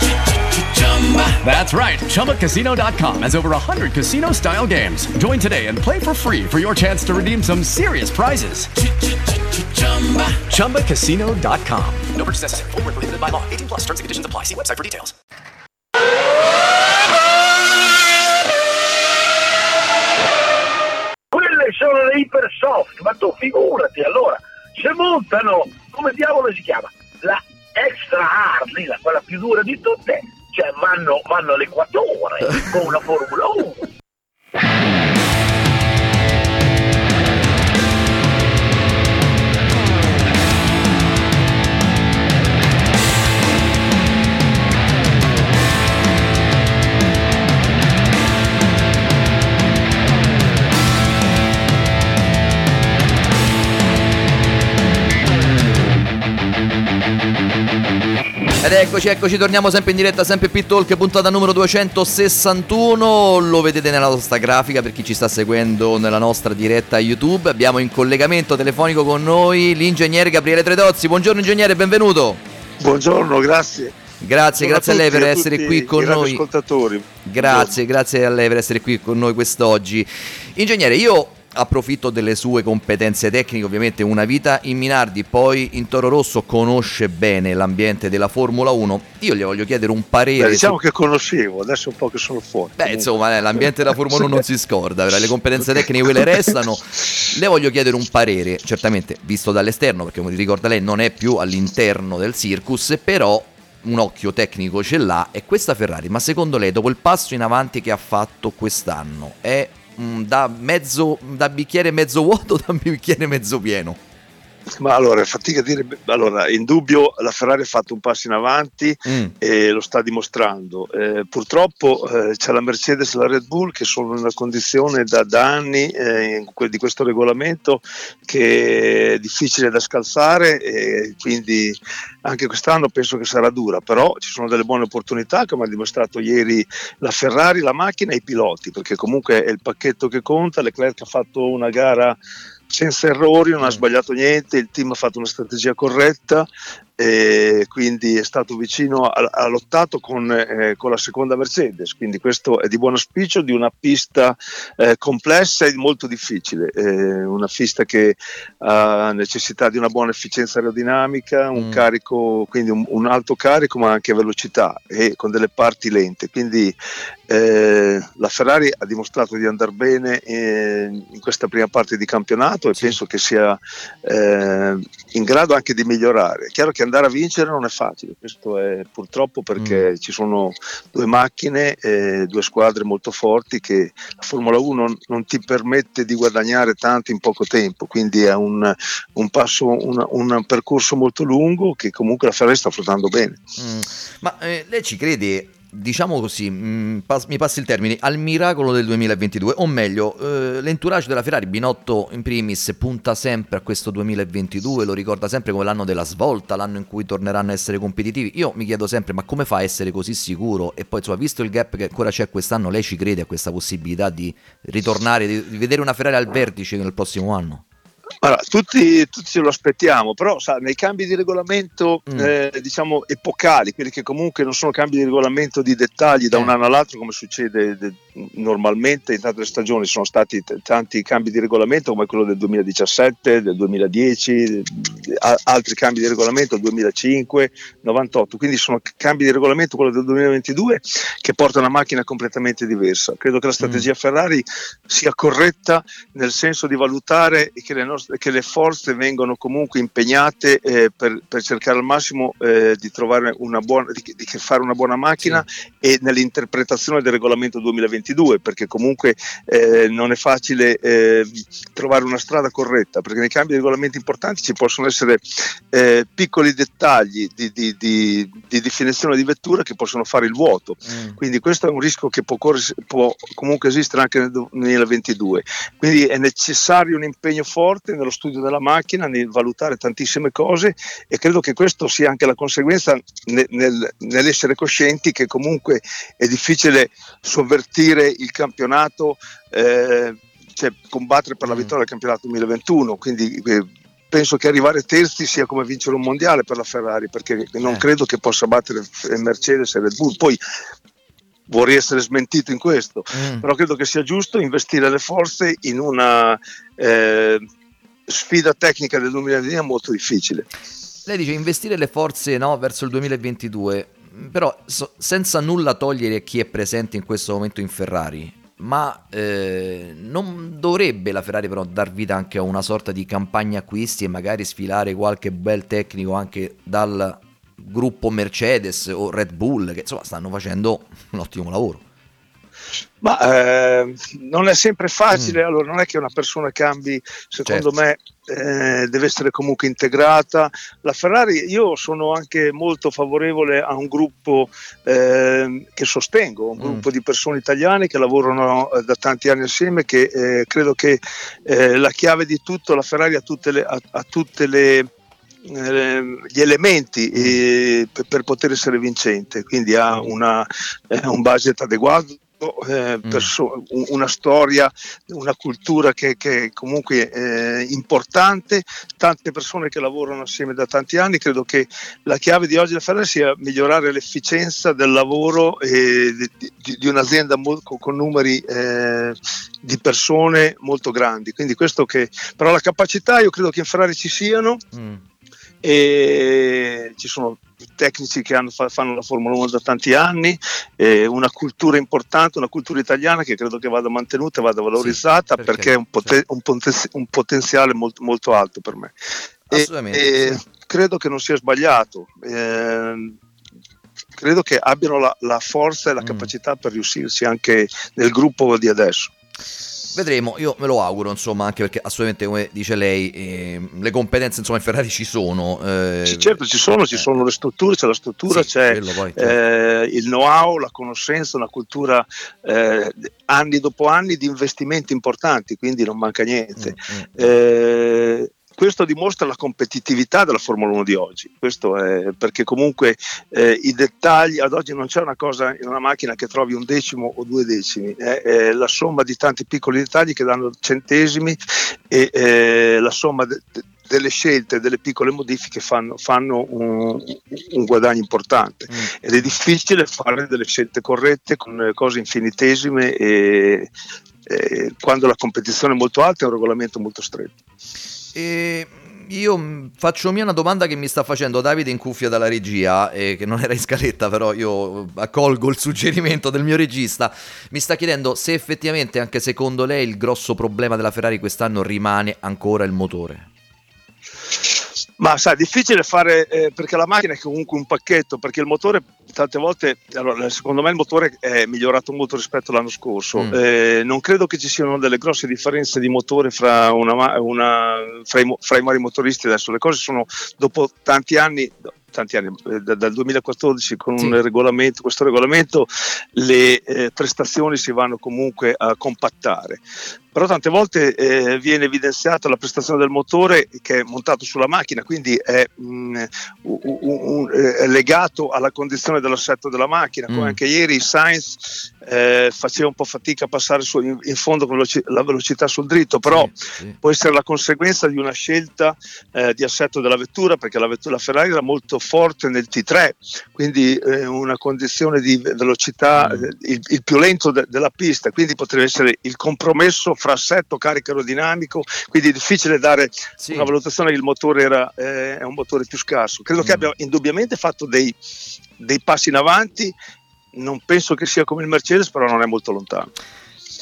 [1.43, 1.99] That's right.
[1.99, 5.07] ChumbaCasino.com has over 100 casino style games.
[5.17, 8.67] Join today and play for free for your chance to redeem some serious prizes.
[10.55, 11.95] ChumbaCasino.com.
[12.15, 12.71] No purchase necessary.
[12.71, 13.43] Void were prohibited by law.
[13.49, 13.81] 18 plus.
[13.81, 14.43] Terms and conditions apply.
[14.43, 15.13] See website for details.
[21.29, 24.37] Quelle sono le Hypersoft, ma tu figurati allora,
[24.73, 26.91] se montano, come diavolo si chiama?
[27.21, 27.41] La
[27.73, 30.21] Extra Hard, la quella più dura di tutte,
[30.51, 35.10] cioè vanno, vanno all'equatore con una Formula 1.
[58.71, 63.39] Ed eccoci, eccoci, torniamo sempre in diretta, sempre Pit Talk, puntata numero 261.
[63.39, 67.49] Lo vedete nella nostra grafica per chi ci sta seguendo nella nostra diretta YouTube.
[67.49, 71.09] Abbiamo in collegamento telefonico con noi l'ingegnere Gabriele Tredozzi.
[71.09, 72.37] Buongiorno ingegnere, benvenuto.
[72.81, 73.91] Buongiorno, grazie.
[74.19, 76.39] Grazie, Buongiorno grazie a lei tutti, per a essere qui con noi.
[77.23, 80.07] Grazie, grazie a lei per essere qui con noi quest'oggi.
[80.53, 86.09] Ingegnere, io approfitto delle sue competenze tecniche, ovviamente una vita in Minardi, poi in Toro
[86.09, 89.01] Rosso conosce bene l'ambiente della Formula 1.
[89.19, 92.17] Io gli voglio chiedere un parere Beh, diciamo su- che conoscevo, adesso un po' che
[92.17, 92.73] sono fuori.
[92.75, 96.77] Beh, insomma, eh, l'ambiente della Formula 1 non si scorda, le competenze tecniche quelle restano.
[97.39, 101.35] Le voglio chiedere un parere, certamente visto dall'esterno, perché come ricorda lei non è più
[101.35, 103.43] all'interno del circus, però
[103.83, 107.41] un occhio tecnico ce l'ha e questa Ferrari, ma secondo lei dopo il passo in
[107.41, 109.67] avanti che ha fatto quest'anno è
[109.99, 113.95] mm, da mezzo da bicchiere mezzo vuoto da bicchiere mezzo pieno?
[114.79, 118.33] Ma allora, fatica a dire, allora, in dubbio la Ferrari ha fatto un passo in
[118.33, 119.25] avanti Mm.
[119.39, 120.87] e lo sta dimostrando.
[120.91, 125.03] Eh, purtroppo eh, c'è la Mercedes e la Red Bull che sono in una condizione
[125.03, 127.81] da, da anni eh, di questo regolamento
[128.25, 131.75] che è difficile da scalzare e quindi
[132.21, 136.19] anche quest'anno penso che sarà dura, però ci sono delle buone opportunità come ha dimostrato
[136.19, 136.65] ieri
[136.99, 141.01] la Ferrari, la macchina e i piloti, perché comunque è il pacchetto che conta, Leclerc
[141.01, 142.15] ha fatto una gara
[142.71, 146.47] senza errori, non ha sbagliato niente, il team ha fatto una strategia corretta
[147.01, 152.59] e quindi è stato vicino, ha, lottato con, eh, con la seconda Mercedes, quindi questo
[152.61, 154.37] è di buon auspicio di una pista
[154.75, 158.15] eh, complessa e molto difficile, eh, una pista che
[158.59, 161.71] ha necessità di una buona efficienza aerodinamica, un Mm.
[161.71, 166.75] carico, quindi un, un alto carico ma anche velocità e con delle parti lente, quindi
[167.31, 172.69] eh, la Ferrari ha dimostrato di andare bene eh, in questa prima parte di campionato
[172.69, 173.57] e penso che sia
[174.01, 174.77] eh,
[175.11, 176.47] in grado anche di migliorare.
[176.47, 180.51] È chiaro che andare a vincere non è facile, questo è purtroppo perché ci sono
[180.91, 186.13] due macchine, eh, due squadre molto forti che la Formula 1 non ti permette di
[186.13, 188.73] guadagnare tanto in poco tempo, quindi è un,
[189.13, 193.39] un passo, un, un percorso molto lungo che comunque la Ferrari sta affrontando bene.
[193.61, 193.79] Mm.
[194.19, 198.71] Ma eh, lei ci crede, diciamo così, mm, pas- mi passi il termine, al miracolo
[198.73, 199.53] del 2022?
[199.57, 204.93] O meglio, eh, l'entourage della Ferrari, Binotto in primis, punta sempre a questo 2022, lo
[204.93, 208.33] ricorda sempre come l'anno della svolta, l'anno in cui torneranno a essere competitivi.
[208.35, 210.75] Io mi chiedo sempre, ma come fa a essere così sicuro?
[210.75, 213.51] E poi, insomma, visto il gap che ancora c'è quest'anno, lei ci crede a questa
[213.51, 217.65] possibilità di ritornare, di, di vedere una Ferrari al vertice nel prossimo anno?
[218.23, 222.19] Allora, tutti, tutti ce lo aspettiamo, però sa, nei cambi di regolamento Mm.
[222.19, 226.49] eh, diciamo epocali, quelli che comunque non sono cambi di regolamento di dettagli da un
[226.49, 226.51] Eh.
[226.51, 227.93] anno all'altro come succede de-
[228.33, 233.41] normalmente in tante stagioni, sono stati t- tanti cambi di regolamento come quello del 2017,
[233.41, 237.49] del 2010, de- a- altri cambi di regolamento del 2005,
[237.81, 240.79] 98, quindi sono cambi di regolamento quello del 2022
[241.21, 243.15] che porta una macchina completamente diversa.
[243.17, 244.43] Credo che la strategia Ferrari
[244.85, 250.59] sia corretta nel senso di valutare che le, nostre, che le forze vengono comunque impegnate
[250.59, 254.73] eh, per, per cercare al massimo eh, di trovare una buona, di, di fare una
[254.73, 255.43] buona macchina
[255.79, 261.25] e nell'interpretazione del regolamento 2022 perché comunque eh, non è facile eh,
[261.73, 265.19] trovare una strada corretta perché nei cambi di regolamenti importanti ci possono essere
[265.69, 268.29] eh, piccoli dettagli di, di- di-
[268.61, 270.75] definizione di vettura che possono fare il vuoto.
[271.15, 275.43] Quindi questo è un rischio che può, può comunque esistere anche nel 2022
[275.77, 280.75] quindi è necessario un impegno forte nello studio della macchina nel valutare tantissime cose
[281.07, 285.81] e credo che questo sia anche la conseguenza ne- nel- nell'essere coscienti che comunque
[286.17, 286.89] è difficile
[287.21, 289.17] sovvertire il campionato
[289.51, 290.15] eh,
[290.53, 293.65] cioè combattere per la vittoria del campionato 2021 quindi eh,
[294.09, 297.77] penso che arrivare terzi sia come vincere un mondiale per la Ferrari perché non Eh.
[297.77, 298.79] credo che possa battere
[299.09, 300.37] eh, Mercedes e Red Bull poi
[301.45, 303.39] vorrei essere smentito in questo Mm.
[303.39, 306.37] però credo che sia giusto investire le forze in una
[306.75, 307.39] eh,
[308.11, 310.45] sfida tecnica del 2020 molto difficile
[311.05, 313.87] Lei dice investire le forze no, verso il 2022,
[314.29, 318.31] però so- senza nulla togliere chi è presente in questo momento in Ferrari.
[318.57, 323.59] Ma eh, non dovrebbe la Ferrari però dar vita anche a una sorta di campagna
[323.59, 327.17] acquisti e magari sfilare qualche bel tecnico anche dal
[327.55, 331.89] gruppo Mercedes o Red Bull che insomma stanno facendo un ottimo lavoro.
[332.99, 333.19] Ma
[333.81, 337.75] eh, non è sempre facile, allora non è che una persona cambi, secondo Mm.
[337.75, 337.81] Certo.
[337.81, 337.97] me
[338.83, 340.49] eh, deve essere comunque integrata.
[340.81, 344.47] La Ferrari, io sono anche molto favorevole a un gruppo
[344.83, 346.61] eh, che sostengo, un Mm.
[346.61, 350.99] gruppo di persone italiane che lavorano eh, da tanti anni assieme, che eh, credo che
[351.43, 353.63] eh, la chiave di tutto, la Ferrari ha tutte le...
[353.63, 354.85] ha- ha tutte le
[355.43, 360.45] eh, gli elementi eh, per, per poter essere vincente, quindi ha una,
[360.87, 362.15] eh, un budget adeguato,
[362.67, 364.71] eh, perso- un- una storia,
[365.07, 368.63] una cultura che, che è comunque è importante,
[368.97, 371.67] tante persone che lavorano assieme da tanti anni, credo che
[372.03, 377.35] la chiave di oggi della Ferrari sia migliorare l'efficienza del lavoro e di, di- un'azienda
[377.37, 379.13] mol- con, numeri eh,
[379.61, 381.31] di persone molto grandi.
[381.31, 384.57] Quindi questo che, però la capacità io credo che in Ferrari ci siano.
[385.63, 387.37] E ci sono
[387.75, 390.37] tecnici che hanno- fa- fanno la Formula 1 da tanti anni,
[390.75, 395.35] eh, una cultura importante, una cultura italiana che credo che vada mantenuta e vada valorizzata
[395.35, 398.93] perché perché è un, pote- un poten- un potenziale molto, molto alto per me.
[399.49, 400.45] E- Assolutamente, e sì.
[400.65, 402.07] credo che non sia sbagliato.
[402.23, 403.17] ehm,
[404.15, 405.95] credo che abbiano la, la forza e Mm.
[405.97, 409.11] la capacità per riuscirci anche nel gruppo di adesso.
[409.95, 414.39] Vedremo, io me lo auguro, insomma, anche perché assolutamente come dice lei, eh, le competenze
[414.39, 415.59] insomma in Ferrari ci sono.
[415.63, 419.13] eh, Sì, certo, ci sono, ci sono le strutture, c'è la struttura, Sì, c'è poi,
[419.15, 419.19] certo.
[419.21, 422.05] eh, il know-how, la conoscenza, una cultura
[422.43, 422.91] eh,
[423.25, 426.75] anni dopo anni di investimenti importanti, quindi non manca niente.
[426.93, 432.95] Mm, Eh, questo dimostra la competitività della Formula 1 di oggi, questo è perché comunque
[433.29, 436.63] eh, i dettagli, ad oggi non c'è una cosa in una macchina che trovi un
[436.65, 441.35] decimo o due decimi, è, è la somma di tanti piccoli dettagli che danno centesimi
[441.87, 447.03] e eh, la somma de- de- delle scelte, delle piccole modifiche fanno, fanno un,
[447.51, 448.67] un guadagno importante.
[449.01, 453.69] Ed è difficile fare delle scelte corrette con eh, cose infinitesime e,
[454.23, 457.43] e quando la competizione è molto alta è un regolamento molto stretto.
[458.13, 458.67] E
[459.07, 463.15] io faccio mia una domanda che mi sta facendo Davide in cuffia dalla regia, e
[463.17, 467.13] che non era in scaletta, però io accolgo il suggerimento del mio regista.
[467.49, 472.15] Mi sta chiedendo se effettivamente, anche secondo lei, il grosso problema della Ferrari quest'anno rimane
[472.19, 473.30] ancora il motore.
[475.01, 478.45] Ma sai, è difficile fare eh, perché la macchina è comunque un pacchetto, perché il
[478.45, 483.19] motore tante volte, allora, secondo me il motore è migliorato molto rispetto all'anno scorso.
[483.19, 483.33] Mm.
[483.33, 488.19] Eh, non credo che ci siano delle grosse differenze di motore fra, una una- fra
[488.19, 489.51] i, fra i vari motoristi adesso.
[489.51, 490.05] Le cose sono
[490.37, 491.51] dopo tanti anni,
[491.89, 495.65] tanti anni eh, da- dal 2014 con un regolamento, questo regolamento,
[496.11, 499.59] le eh, prestazioni si vanno comunque a compattare.
[500.11, 504.83] Però tante volte eh, viene evidenziata la prestazione del motore che è montato sulla macchina,
[504.83, 506.03] quindi è, mh,
[506.43, 510.25] un, un, è legato alla condizione dell'assetto della macchina, come Mm.
[510.25, 514.57] anche ieri Sainz eh, faceva un po' fatica a passare su- in, in fondo con
[514.85, 516.29] la velocità sul dritto, però
[516.79, 518.75] può essere la conseguenza di una scelta
[519.11, 522.89] eh, di assetto della vettura, perché la, vettura, la Ferrari era molto forte nel T3,
[523.31, 526.23] quindi eh, una condizione di ve- velocità Mm.
[526.23, 530.57] eh, il, il più lento de- della pista, quindi potrebbe essere il compromesso fra assetto
[530.57, 532.89] carico aerodinamico, quindi è difficile dare
[533.27, 536.23] una valutazione che il motore era, eh, è un motore più scarso.
[536.23, 536.45] Credo Mm.
[536.45, 537.93] che abbia indubbiamente fatto dei,
[538.57, 539.71] dei passi in avanti,
[540.31, 542.91] non penso che sia come il Mercedes, però non è molto lontano.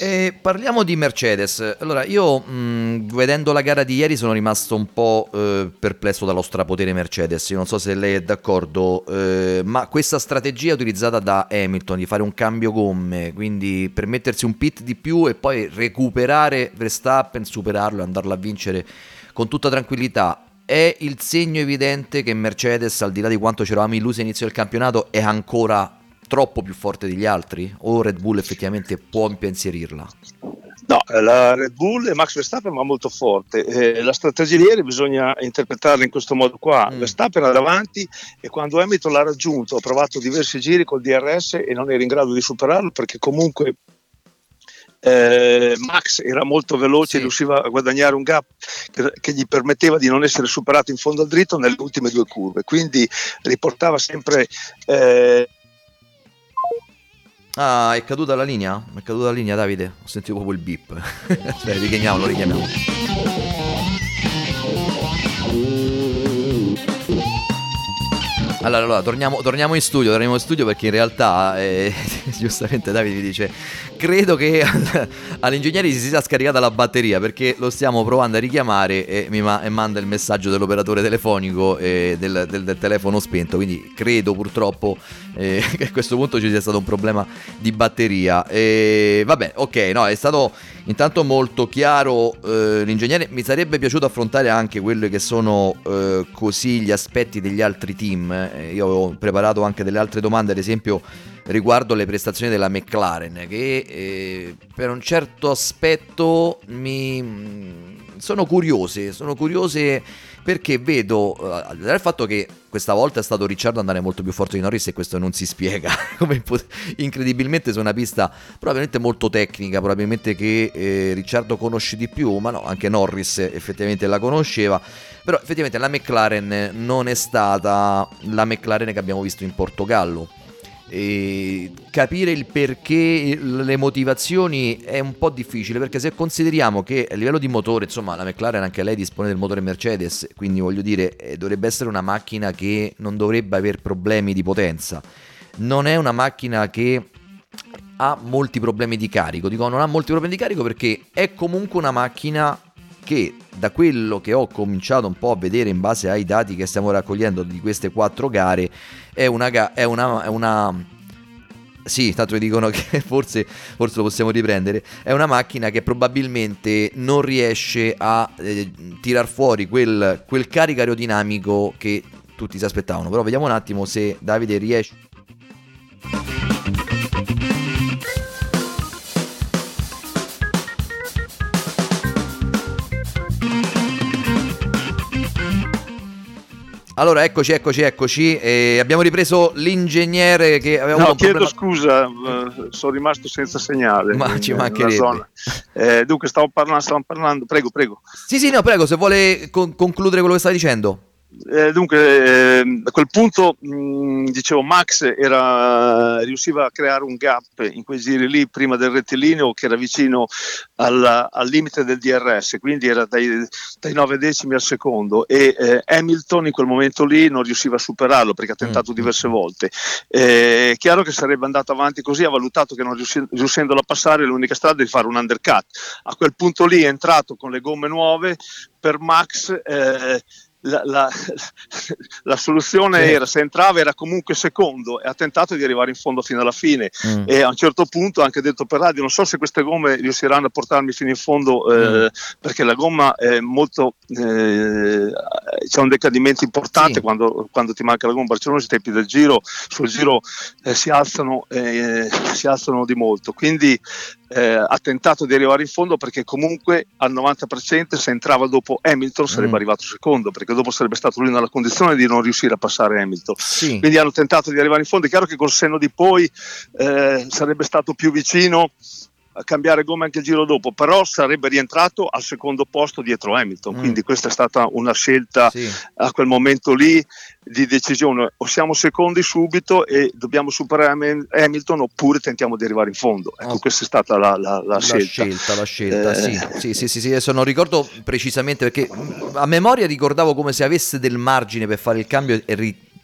[0.02, 1.76] E parliamo di Mercedes.
[1.80, 6.42] Allora, io mh, vedendo la gara di ieri sono rimasto un po' eh, perplesso dallo
[6.42, 7.50] strapotere Mercedes.
[7.50, 12.06] Io non so se lei è d'accordo, eh, ma questa strategia utilizzata da Hamilton di
[12.06, 18.00] fare un cambio gomme, quindi permettersi un pit di più e poi recuperare Verstappen, superarlo
[18.00, 18.86] e andarlo a vincere
[19.34, 20.46] con tutta tranquillità.
[20.64, 24.46] È il segno evidente che Mercedes, al di là di quanto ci eravamo illusi all'inizio
[24.46, 25.99] del campionato, è ancora
[26.30, 27.76] troppo più forte degli altri?
[27.80, 30.08] O Red Bull effettivamente può impensierirla?
[30.88, 33.66] No, la Red Bull e Max Verstappen va molto forte.
[33.66, 36.90] Eh, la strategia di ieri bisogna interpretarla in questo modo qua.
[36.92, 38.08] Verstappen era davanti
[38.40, 42.08] e quando Hamilton l'ha raggiunto ha provato diversi giri col DRS e non era in
[42.08, 43.76] grado di superarlo perché comunque
[45.02, 48.46] eh, Max era molto veloce e riusciva a guadagnare un gap
[48.92, 52.26] che, che gli permetteva di non essere superato in fondo al dritto nelle ultime due
[52.26, 52.64] curve.
[52.64, 53.08] Quindi
[53.44, 54.48] riportava sempre
[54.86, 55.48] eh,
[57.62, 58.82] Ah, è caduta la linea?
[58.96, 59.92] È caduta la linea, Davide?
[60.02, 60.92] Ho sentito proprio il beep.
[60.94, 62.66] Aspetta, richiamiamolo, richiamiamolo.
[68.62, 71.94] Allora, allora torniamo, torniamo in studio, torniamo in studio perché in realtà, eh,
[72.40, 73.52] giustamente Davide mi dice,
[74.00, 74.64] credo che
[75.42, 79.62] all'ingegnere si sia scaricata la batteria perché lo stiamo provando a richiamare e mi ma-
[79.62, 84.98] e manda il messaggio dell'operatore telefonico e del, del- del telefono spento, quindi credo purtroppo
[85.36, 87.28] eh, che a questo punto ci sia stato un problema
[87.58, 88.48] di batteria.
[88.48, 90.54] E vabbè, ok, no, è stato
[90.86, 96.80] intanto molto chiaro eh, l'ingegnere, mi sarebbe piaciuto affrontare anche quelli che sono eh, così
[96.80, 98.32] gli aspetti degli altri team.
[98.32, 101.02] Eh, io ho preparato anche delle altre domande, ad esempio
[101.50, 109.12] riguardo le prestazioni della McLaren, che eh, per un certo aspetto mi mm, sono curiose,
[109.14, 110.02] sono curiose
[110.44, 114.32] perché vedo, eh, al di fatto che questa volta è stato Ricciardo andare molto più
[114.32, 115.92] forte di Norris e questo non si spiega,
[116.98, 122.52] incredibilmente su una pista probabilmente molto tecnica, probabilmente che eh, Ricciardo conosce di più, ma
[122.52, 124.80] no, anche Norris effettivamente la conosceva,
[125.24, 130.30] però effettivamente la McLaren non è stata la McLaren che abbiamo visto in Portogallo.
[130.90, 137.16] E capire il perché, le motivazioni è un po' difficile perché se consideriamo che a
[137.16, 141.16] livello di motore, insomma, la McLaren anche lei dispone del motore Mercedes, quindi voglio dire,
[141.16, 145.02] eh, dovrebbe essere una macchina che non dovrebbe avere problemi di potenza.
[145.58, 147.10] Non è una macchina che
[148.02, 149.50] ha molti problemi di carico.
[149.50, 152.58] Dico non ha molti problemi di carico perché è comunque una macchina
[153.10, 156.68] che da quello che ho cominciato un po' a vedere in base ai dati che
[156.68, 158.70] stiamo raccogliendo di queste quattro gare
[159.16, 160.72] è una, ga- è una, è una
[161.86, 164.84] sì, tanto mi dicono che forse, forse lo possiamo riprendere.
[165.02, 171.74] È una macchina che probabilmente non riesce a eh, tirar fuori quel, quel carico aerodinamico
[171.80, 172.04] che
[172.36, 173.10] tutti si aspettavano.
[173.10, 174.94] Però vediamo un attimo se Davide riesce.
[187.00, 188.38] Allora, eccoci, eccoci, eccoci.
[188.38, 191.58] E abbiamo ripreso l'ingegnere che aveva avuto No, un chiedo problema.
[191.74, 194.18] scusa, eh, sono rimasto senza segnale.
[194.18, 195.30] Ma ci mancherebbe.
[195.72, 198.02] Eh, dunque, stavo parlando, stavo parlando, prego, prego.
[198.28, 201.00] Sì, sì, no, prego, se vuole con- concludere quello che stai dicendo.
[201.52, 207.44] Eh, dunque, ehm, a quel punto, mh, dicevo, Max era, riusciva a creare un gap
[207.72, 210.26] in quei giri lì prima del rettilineo che era vicino
[210.78, 213.46] alla- al limite del DRS, quindi era dai,
[213.80, 217.80] dai 9 decimi al secondo e eh, Hamilton in quel momento lì non riusciva a
[217.80, 219.70] superarlo perché ha tentato diverse volte.
[220.08, 223.84] Eh, è chiaro che sarebbe andato avanti così, ha valutato che non riusci- riuscendolo a
[223.86, 225.66] passare l'unica strada è di fare un undercut.
[226.04, 228.36] A quel punto lì è entrato con le gomme nuove
[228.80, 229.52] per Max.
[229.64, 230.24] eh,
[230.62, 231.10] la, la-
[232.24, 233.12] la soluzione Sì.
[233.14, 236.52] era se entrava era comunque secondo e ha tentato di arrivare in fondo fino alla
[236.52, 237.24] fine Mm.
[237.28, 239.96] e a un certo punto ha anche detto per radio non so se queste gomme
[239.96, 242.08] riusciranno a portarmi fino in fondo eh, Mm.
[242.42, 245.12] perché la gomma è molto eh,
[245.68, 249.40] c'è un decadimento importante quando, quando ti manca la gomma Barcellona i tempi del giro
[249.44, 250.20] sul giro
[250.64, 253.80] eh, si alzano eh, si alzano di molto quindi
[254.32, 259.28] eh, ha tentato di arrivare in fondo perché comunque al 90% se entrava dopo Hamilton
[259.28, 259.56] sarebbe Mm.
[259.56, 263.36] arrivato secondo perché dopo sarebbe stato lui nella condizione di non riuscire a passare Hamilton
[263.38, 263.80] Sì.
[263.80, 266.30] quindi hanno tentato di arrivare in fondo è chiaro che col senno di poi
[266.78, 268.72] eh, sarebbe stato più vicino
[269.44, 273.80] cambiare gomma anche il giro dopo però sarebbe rientrato al secondo posto dietro Hamilton Mm.
[273.80, 275.50] quindi questa è stata una scelta
[275.96, 277.04] a quel momento lì
[277.44, 278.34] di decisione.
[278.38, 283.34] O siamo secondi subito e dobbiamo superare Ham- Hamilton oppure tentiamo di arrivare in fondo.
[283.38, 285.06] Ecco questa è stata la, la- la La scelta.
[285.06, 286.40] scelta, la scelta, Eh, sì.
[286.60, 288.88] Sì, sì, sì, sì, adesso non ricordo precisamente perché
[289.34, 292.56] a memoria ricordavo come se avesse del margine per fare il cambio e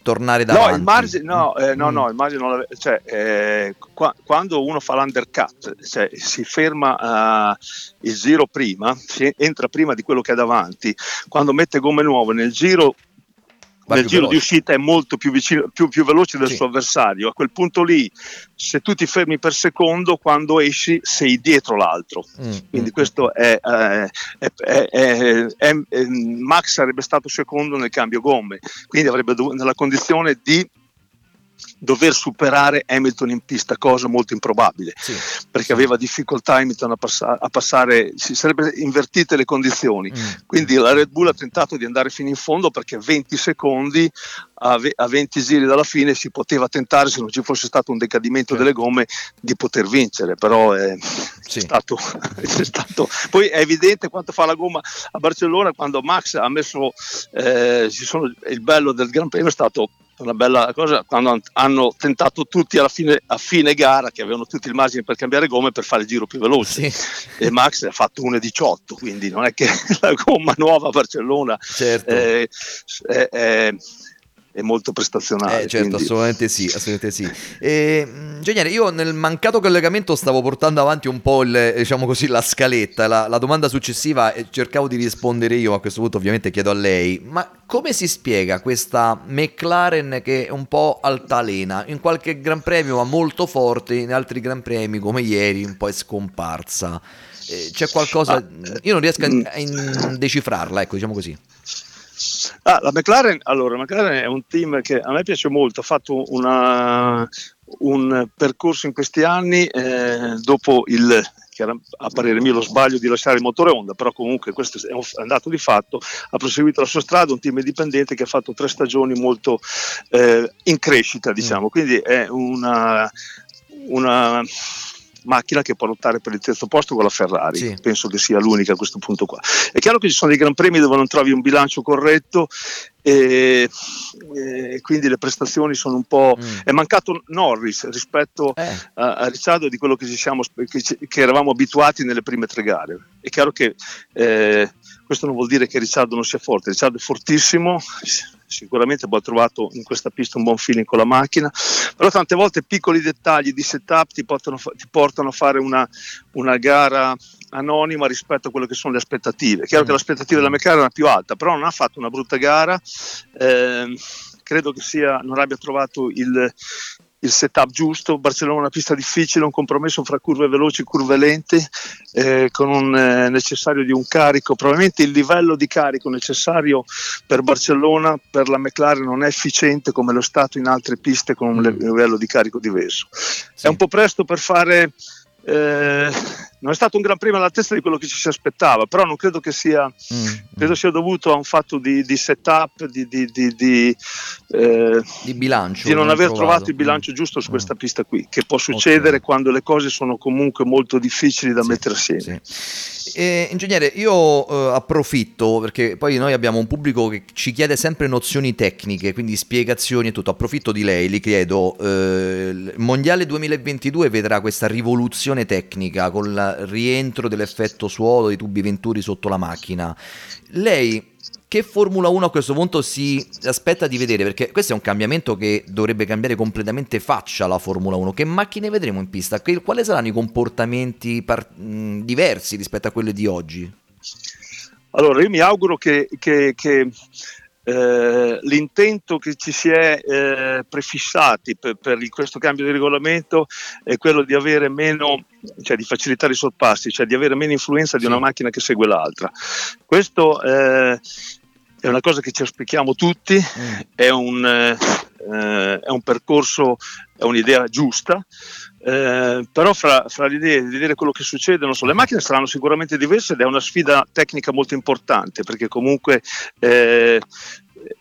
[0.05, 0.69] ritornare davanti.
[0.69, 1.77] No, il margine, no, eh, Mm.
[1.79, 6.43] no, no, il margine non l'ave- cioè, eh, qua- quando uno fa l'undercut, cioè, si
[6.43, 7.57] ferma eh,
[8.01, 10.95] il giro prima, si entra prima di quello che è davanti,
[11.27, 12.93] quando mette gomme nuove nel giro
[13.87, 14.37] Va nel giro di veloce.
[14.37, 16.55] uscita è molto più, vicino, più, più veloce del Sì.
[16.55, 17.29] suo avversario.
[17.29, 18.09] A quel punto lì,
[18.55, 22.25] se tu ti fermi per secondo, quando esci sei dietro l'altro.
[22.41, 24.09] Mm, Quindi questo è, eh,
[24.39, 30.67] è- è- Max sarebbe stato secondo nel cambio gomme, quindi avrebbe dovuto nella condizione di
[31.77, 34.93] dover superare Hamilton in pista, cosa molto improbabile,
[35.51, 40.11] perché aveva difficoltà Hamilton a, passa- a passare, si sarebbero invertite le condizioni.
[40.11, 40.29] Mm.
[40.45, 44.09] Quindi la Red Bull ha tentato di andare fino in fondo perché 20 secondi
[44.59, 47.91] a, ve- a 20 giri dalla fine si poteva tentare, se non ci fosse stato
[47.91, 49.05] un decadimento delle gomme,
[49.39, 50.97] di poter vincere, però è, è
[51.59, 51.97] stato,
[52.41, 54.79] è stato- Poi è evidente quanto fa la gomma
[55.11, 56.93] a Barcellona quando Max ha messo,
[57.33, 61.93] eh, sono- il bello del Gran Premio è stato una bella cosa quando han- hanno
[61.97, 65.71] tentato tutti alla fine, a fine gara che avevano tutti il margine per cambiare gomme
[65.71, 66.91] per fare il giro più veloce
[67.37, 69.67] e Max ha fatto 1.18 quindi non è che
[70.01, 72.09] la gomma nuova a Barcellona Certo.
[72.09, 72.49] eh,
[73.07, 73.75] è, è-
[74.55, 77.29] è molto prestazionale Eh, certo, quindi- assolutamente sì, assolutamente sì.
[77.59, 82.27] E, mh, Ingegnere, io nel mancato collegamento stavo portando avanti un po' il, diciamo così,
[82.27, 86.51] la scaletta, la, la domanda successiva e cercavo di rispondere io, a questo punto ovviamente
[86.51, 91.83] chiedo a lei, ma come si spiega questa McLaren che è un po' altalena?
[91.87, 95.89] In qualche gran premio va molto forte, in altri gran premi come ieri un po'
[95.89, 97.01] è scomparsa.
[97.47, 98.41] Eh, C'è qualcosa,
[98.83, 101.35] io non riesco a, a in- decifrarla, ecco, diciamo così.
[102.63, 105.83] Ah, la McLaren, allora, la McLaren è un team che a me piace molto, ha
[105.83, 107.27] fatto una-
[107.79, 112.99] un percorso in questi anni eh, dopo il, che era a parere mio lo sbaglio
[112.99, 115.99] di lasciare il motore Honda, però comunque questo è un, è un dato di fatto,
[116.29, 119.59] ha proseguito la sua strada, un team indipendente che ha fatto tre stagioni molto
[120.09, 123.09] eh, in crescita, diciamo, quindi è una,
[123.87, 124.41] una
[125.25, 128.73] macchina che può lottare per il terzo posto con la Ferrari, penso che sia l'unica
[128.73, 129.39] a questo punto qua.
[129.71, 132.47] È chiaro che ci sono dei gran premi dove non trovi un bilancio corretto
[133.01, 133.69] e,
[134.33, 136.37] e quindi le prestazioni sono un po'...
[136.63, 141.51] È mancato Norris rispetto a, a Ricciardo di quello che, ci siamo, che, che eravamo
[141.51, 142.99] abituati nelle prime tre gare.
[143.21, 143.75] È chiaro che
[144.13, 144.71] eh,
[145.05, 147.79] questo non vuol dire che Ricciardo non sia forte, Ricciardo è fortissimo,
[148.55, 151.51] sicuramente ha trovato in questa pista un buon feeling con la macchina,
[151.95, 155.87] però tante volte piccoli dettagli di setup ti portano, ti portano a fare una,
[156.31, 157.15] una gara
[157.49, 159.63] anonima rispetto a quelle che sono le aspettative.
[159.63, 162.37] È chiaro che l'aspettativa della McLaren era più alta, però non ha fatto una brutta
[162.37, 162.79] gara,
[163.37, 163.95] ehm,
[164.43, 166.53] credo che sia, non abbia trovato il,
[167.25, 168.17] il setup giusto.
[168.17, 171.69] Barcellona è una pista difficile, un compromesso fra curve veloci e curve lente,
[172.13, 174.55] eh, con un eh, necessario di un carico.
[174.55, 176.83] Probabilmente il livello di carico necessario
[177.25, 181.35] per Barcellona, per la McLaren, non è efficiente come lo è stato in altre piste
[181.35, 183.07] con un le- livello di carico diverso.
[183.59, 184.93] È un po' presto per fare.
[185.47, 186.09] eh,
[186.65, 189.17] non è stato un gran premio all'altezza di quello che ci si aspettava, però non
[189.17, 189.93] credo che sia,
[190.57, 193.95] credo sia dovuto a un fatto di, di setup, di, di, di,
[194.47, 195.03] eh,
[195.35, 195.87] bilancio.
[195.87, 196.33] di non aver trovato.
[196.33, 200.17] trovato il bilancio giusto su questa pista qui, che può succedere quando le cose sono
[200.17, 202.41] comunque molto difficili da mettere assieme.
[203.13, 208.07] Eh, ingegnere, io eh, approfitto perché poi noi abbiamo un pubblico che ci chiede sempre
[208.07, 210.31] nozioni tecniche, quindi spiegazioni e tutto.
[210.31, 211.77] Approfitto di lei, li chiedo.
[211.77, 219.01] eh, il Mondiale 2022 vedrà questa rivoluzione tecnica con rientro dell'effetto suolo dei tubi venturi
[219.01, 219.95] sotto la macchina.
[220.49, 221.13] Lei
[221.47, 224.23] che Formula 1 a questo punto si aspetta di vedere?
[224.23, 228.13] Perché questo è un cambiamento che dovrebbe cambiare completamente faccia la Formula 1.
[228.13, 229.41] Che macchine vedremo in pista?
[229.41, 233.71] Quali saranno i comportamenti par- diversi rispetto a quelli di oggi?
[234.97, 236.89] Allora, io mi auguro che, che- che,
[237.67, 243.47] eh, l'intento che ci si è eh, prefissati per, per questo cambio di regolamento
[243.83, 245.25] è quello di avere meno,
[245.61, 248.85] cioè di facilitare i sorpassi, cioè di avere meno influenza di una macchina che segue
[248.85, 249.31] l'altra.
[249.83, 250.99] Questo eh,
[251.79, 253.39] è una cosa che ci auspichiamo tutti,
[253.95, 254.77] è un, eh,
[255.31, 256.77] eh, è un percorso,
[257.17, 258.23] è un'idea giusta.
[258.87, 262.19] Eh, però fra, fra le idee di vedere quello che succede non so, le macchine
[262.19, 266.21] saranno sicuramente diverse ed è una sfida tecnica molto importante perché comunque
[266.59, 267.19] eh,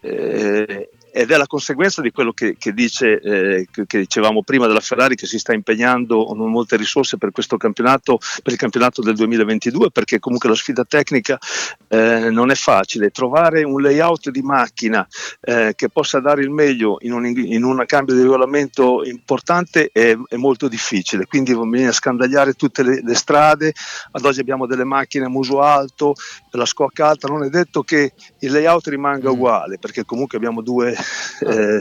[0.03, 4.67] eh, ed è la conseguenza di quello che, che dice, eh, che, che dicevamo prima
[4.67, 9.01] della Ferrari che si sta impegnando con molte risorse per questo campionato, per il campionato
[9.01, 11.39] del 2022, perché comunque la sfida tecnica
[11.87, 13.11] eh, non è facile.
[13.11, 15.07] Trovare un layout di macchina
[15.43, 20.17] eh, che possa dare il meglio in un, in un cambio di regolamento importante è,
[20.29, 23.73] è molto difficile, quindi bisogna scandagliare tutte le, le strade.
[24.11, 26.15] Ad oggi abbiamo delle macchine a muso alto,
[26.51, 31.03] la scocca alta, non è detto che il layout rimanga uguale, perché comunque abbiamo due
[31.41, 31.81] eh,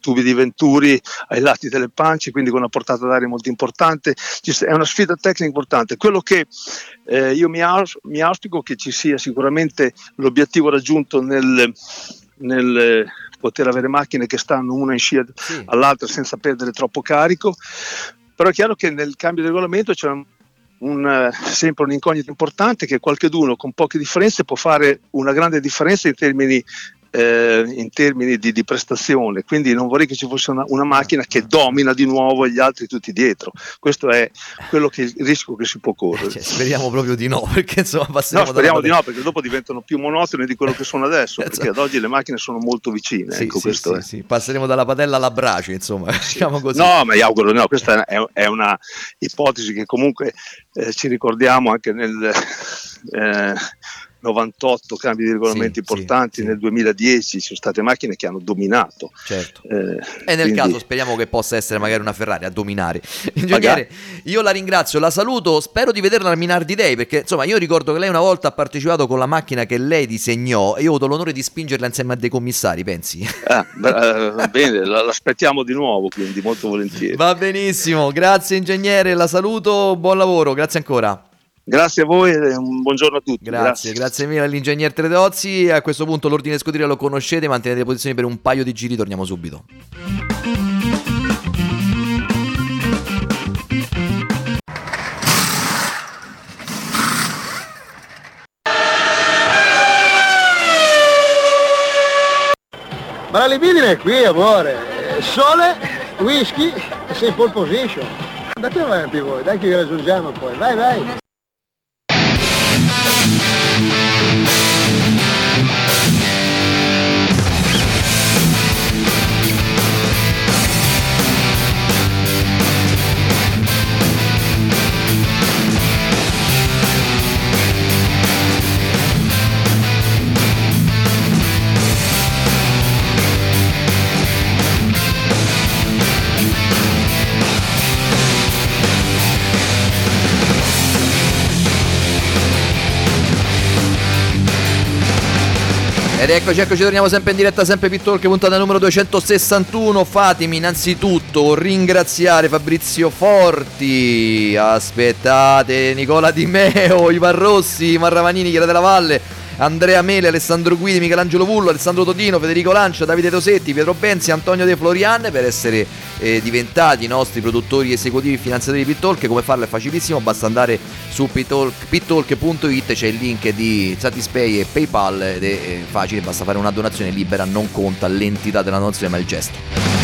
[0.00, 4.14] tubi di venturi ai lati delle pance, quindi con una portata d'aria molto importante.
[4.42, 5.96] È una sfida tecnica importante.
[5.96, 6.46] Quello che
[7.06, 11.72] eh, io mi, aus- mi auspico che ci sia sicuramente l'obiettivo raggiunto nel,
[12.38, 13.06] nel
[13.38, 15.24] poter avere macchine che stanno una in scia
[15.66, 17.54] all'altra senza perdere troppo carico,
[18.34, 20.24] però è chiaro che nel cambio di regolamento c'è un,
[20.78, 26.14] un, sempre un'incognita importante che qualcheduno con poche differenze può fare una grande differenza in
[26.14, 26.62] termini
[27.10, 31.24] eh, in termini di, di prestazione, quindi non vorrei che ci fosse una, una macchina
[31.24, 33.52] che domina di nuovo gli altri tutti dietro.
[33.78, 34.30] Questo è
[34.68, 36.30] quello che il rischio che si può correre.
[36.30, 39.80] Cioè, speriamo proprio di no, perché insomma No, passeremo speriamo di no, perché dopo diventano
[39.80, 43.32] più monotone di quello che sono adesso, perché ad oggi le macchine sono molto vicine.
[43.32, 44.22] Sì, ecco, sì, questo sì, sì.
[44.22, 46.78] Passeremo dalla padella alla brace, insomma, diciamo così.
[46.78, 48.78] No, ma io auguro no, questa è, è una
[49.18, 50.34] ipotesi che comunque
[50.74, 52.32] eh, ci ricordiamo anche nel
[53.12, 53.54] eh,
[54.20, 59.10] 98 cambi di regolamenti importanti, nel 2010 ci sono state macchine che hanno dominato.
[59.24, 59.62] Certo.
[59.68, 63.00] Eh, E nel quindi- caso speriamo che possa essere magari una Ferrari a dominare.
[63.34, 63.88] Ingegnere,
[64.24, 67.92] io la ringrazio, la saluto, spero di vederla al Minardi Day perché insomma io ricordo
[67.92, 70.94] che lei una volta ha partecipato con la macchina che lei disegnò e io ho
[70.96, 73.26] avuto l'onore di spingerla insieme a dei commissari, pensi?
[73.46, 77.16] Ah, beh, eh, bene, la- l'aspettiamo di nuovo, quindi molto volentieri.
[77.16, 81.24] Va benissimo, grazie ingegnere, la saluto, buon lavoro, grazie ancora.
[81.70, 83.44] Grazie a voi e un buongiorno a tutti.
[83.44, 85.70] Grazie, grazie mille all'ingegner Tredozzi.
[85.70, 88.96] A questo punto l'ordine scuderia lo conoscete, mantenete le posizioni per un paio di giri,
[88.96, 89.62] torniamo subito.
[103.30, 104.74] Ma la libidine è qui, amore.
[105.20, 105.76] Sole,
[106.18, 106.72] whisky
[107.06, 108.04] e sei in pole position.
[108.54, 110.56] Andate avanti voi, dai che vi raggiungiamo poi.
[110.56, 111.18] Vai, vai.
[146.20, 150.04] Ed eccoci, eccoci, torniamo sempre in diretta, sempre Pittalk, puntata numero 261.
[150.04, 159.18] Fatemi innanzitutto ringraziare Fabrizio Forti, aspettate, Nicola Di Meo, Ivan Rossi, Marravanini, Chiara della Valle,
[159.60, 164.64] Andrea Mele, Alessandro Guidi, Michelangelo Vullo, Alessandro Totino, Federico Lancia, Davide Tosetti, Pietro Benzi, Antonio
[164.64, 165.86] De Florian per essere
[166.18, 169.26] eh, diventati i nostri produttori esecutivi e finanziatori di Pittalk.
[169.26, 170.78] Come farlo è facilissimo, basta andare
[171.10, 176.56] su pittalk.it, c'è il link di Satispay e PayPal ed è eh, facile, basta fare
[176.56, 179.99] una donazione libera, non conta l'entità della donazione ma il gesto.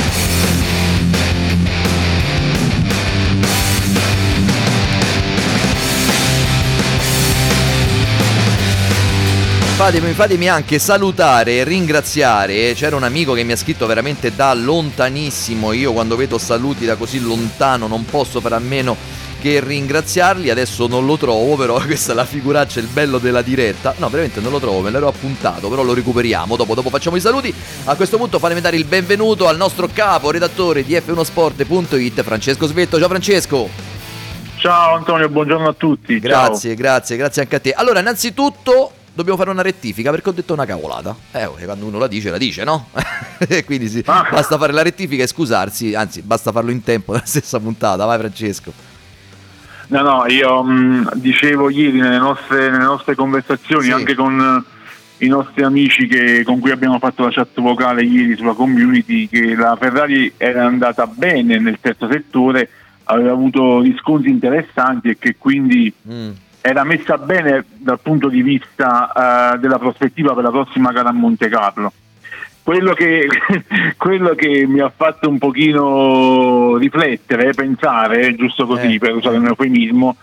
[9.76, 12.72] Fatemi, fatemi anche salutare e ringraziare.
[12.72, 15.74] C'era un amico che mi ha scritto veramente da lontanissimo.
[15.74, 18.96] Io quando vedo saluti da così lontano non posso fare a meno
[19.38, 20.48] che ringraziarli.
[20.48, 23.92] Adesso non lo trovo, però questa è la figuraccia, il bello della diretta.
[23.98, 26.56] No, veramente non lo trovo, me l'ero appuntato, però lo recuperiamo.
[26.56, 27.52] Dopo, dopo facciamo i saluti.
[27.84, 32.98] A questo punto fatemi dare il benvenuto al nostro capo redattore di F1sport.it, Francesco Svetto.
[32.98, 33.68] Ciao Francesco.
[34.56, 36.18] Ciao Antonio, buongiorno a tutti.
[36.18, 37.72] Grazie, grazie, grazie anche a te.
[37.72, 41.16] Allora, innanzitutto dobbiamo fare una rettifica perché ho detto una cavolata.
[41.32, 42.90] Eh, oh, quando uno la dice, la dice, no?
[43.38, 47.24] E Quindi sì, basta fare la rettifica e scusarsi, anzi, basta farlo in tempo nella
[47.26, 48.04] stessa puntata.
[48.04, 48.72] Vai Francesco.
[49.88, 53.92] No, no, io mh, dicevo ieri nelle nostre, nelle nostre conversazioni, Sì.
[53.92, 54.64] anche con,
[55.18, 59.54] i nostri amici che- con cui abbiamo fatto la chat vocale ieri sulla community che
[59.54, 62.68] la Ferrari era andata bene nel terzo settore,
[63.04, 65.92] aveva avuto riscontri interessanti e che quindi
[66.66, 71.12] era messa bene dal punto di vista eh, della prospettiva per la prossima gara a
[71.12, 71.92] Monte Carlo.
[72.60, 73.28] Quello che,
[73.96, 80.16] quello che mi ha fatto un pochino riflettere, pensare, giusto così per usare un eufemismo,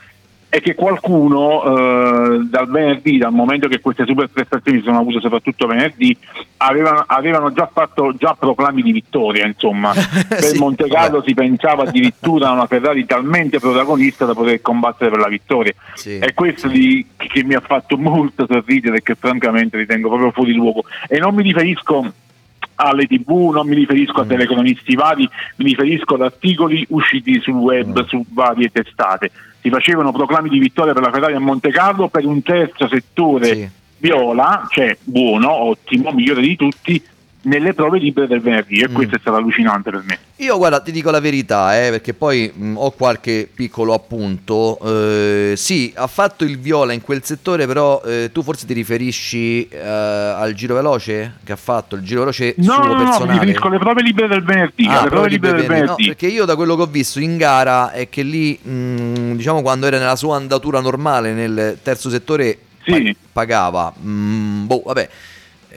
[0.53, 5.19] è che qualcuno eh, dal venerdì, dal momento che queste super prestazioni si sono avute
[5.19, 6.15] soprattutto venerdì,
[6.57, 9.93] avevano, avevano già fatto già proclami di vittoria, insomma.
[10.29, 15.09] Per Sì, Monte Carlo si pensava addirittura a una Ferrari talmente protagonista da poter combattere
[15.09, 15.73] per la vittoria.
[16.19, 20.53] È questo di- che mi ha fatto molto sorridere e che francamente ritengo proprio fuori
[20.53, 20.83] luogo.
[21.07, 22.13] E non mi riferisco
[22.75, 28.05] alle tv, non mi riferisco a telecronisti vari, mi riferisco ad articoli usciti sul web
[28.05, 29.31] su varie testate.
[29.63, 33.71] Si facevano proclami di vittoria per la Ferrari a Monte Carlo per un terzo settore
[33.97, 37.01] viola, cioè buono, ottimo, migliore di tutti,
[37.45, 40.17] nelle prove libere del venerdì e questo è stato allucinante per me.
[40.37, 44.77] Io guarda, ti dico la verità, eh, perché poi mh, ho qualche piccolo appunto.
[44.83, 49.67] Eh, sì, ha fatto il viola in quel settore, però eh, tu forse ti riferisci
[49.67, 53.03] eh, al giro veloce che ha fatto, il giro veloce No, suo no, no, mi
[53.05, 53.31] personale.
[53.33, 55.87] riferisco alle prove libere del venerdì, Ah, alle prove libere del venerdì.
[55.89, 59.61] No, perché io da quello che ho visto in gara è che lì, mh, diciamo,
[59.61, 62.97] quando era nella sua andatura normale nel terzo settore, pa-
[63.31, 63.93] pagava.
[64.01, 65.09] Mm, boh, vabbè.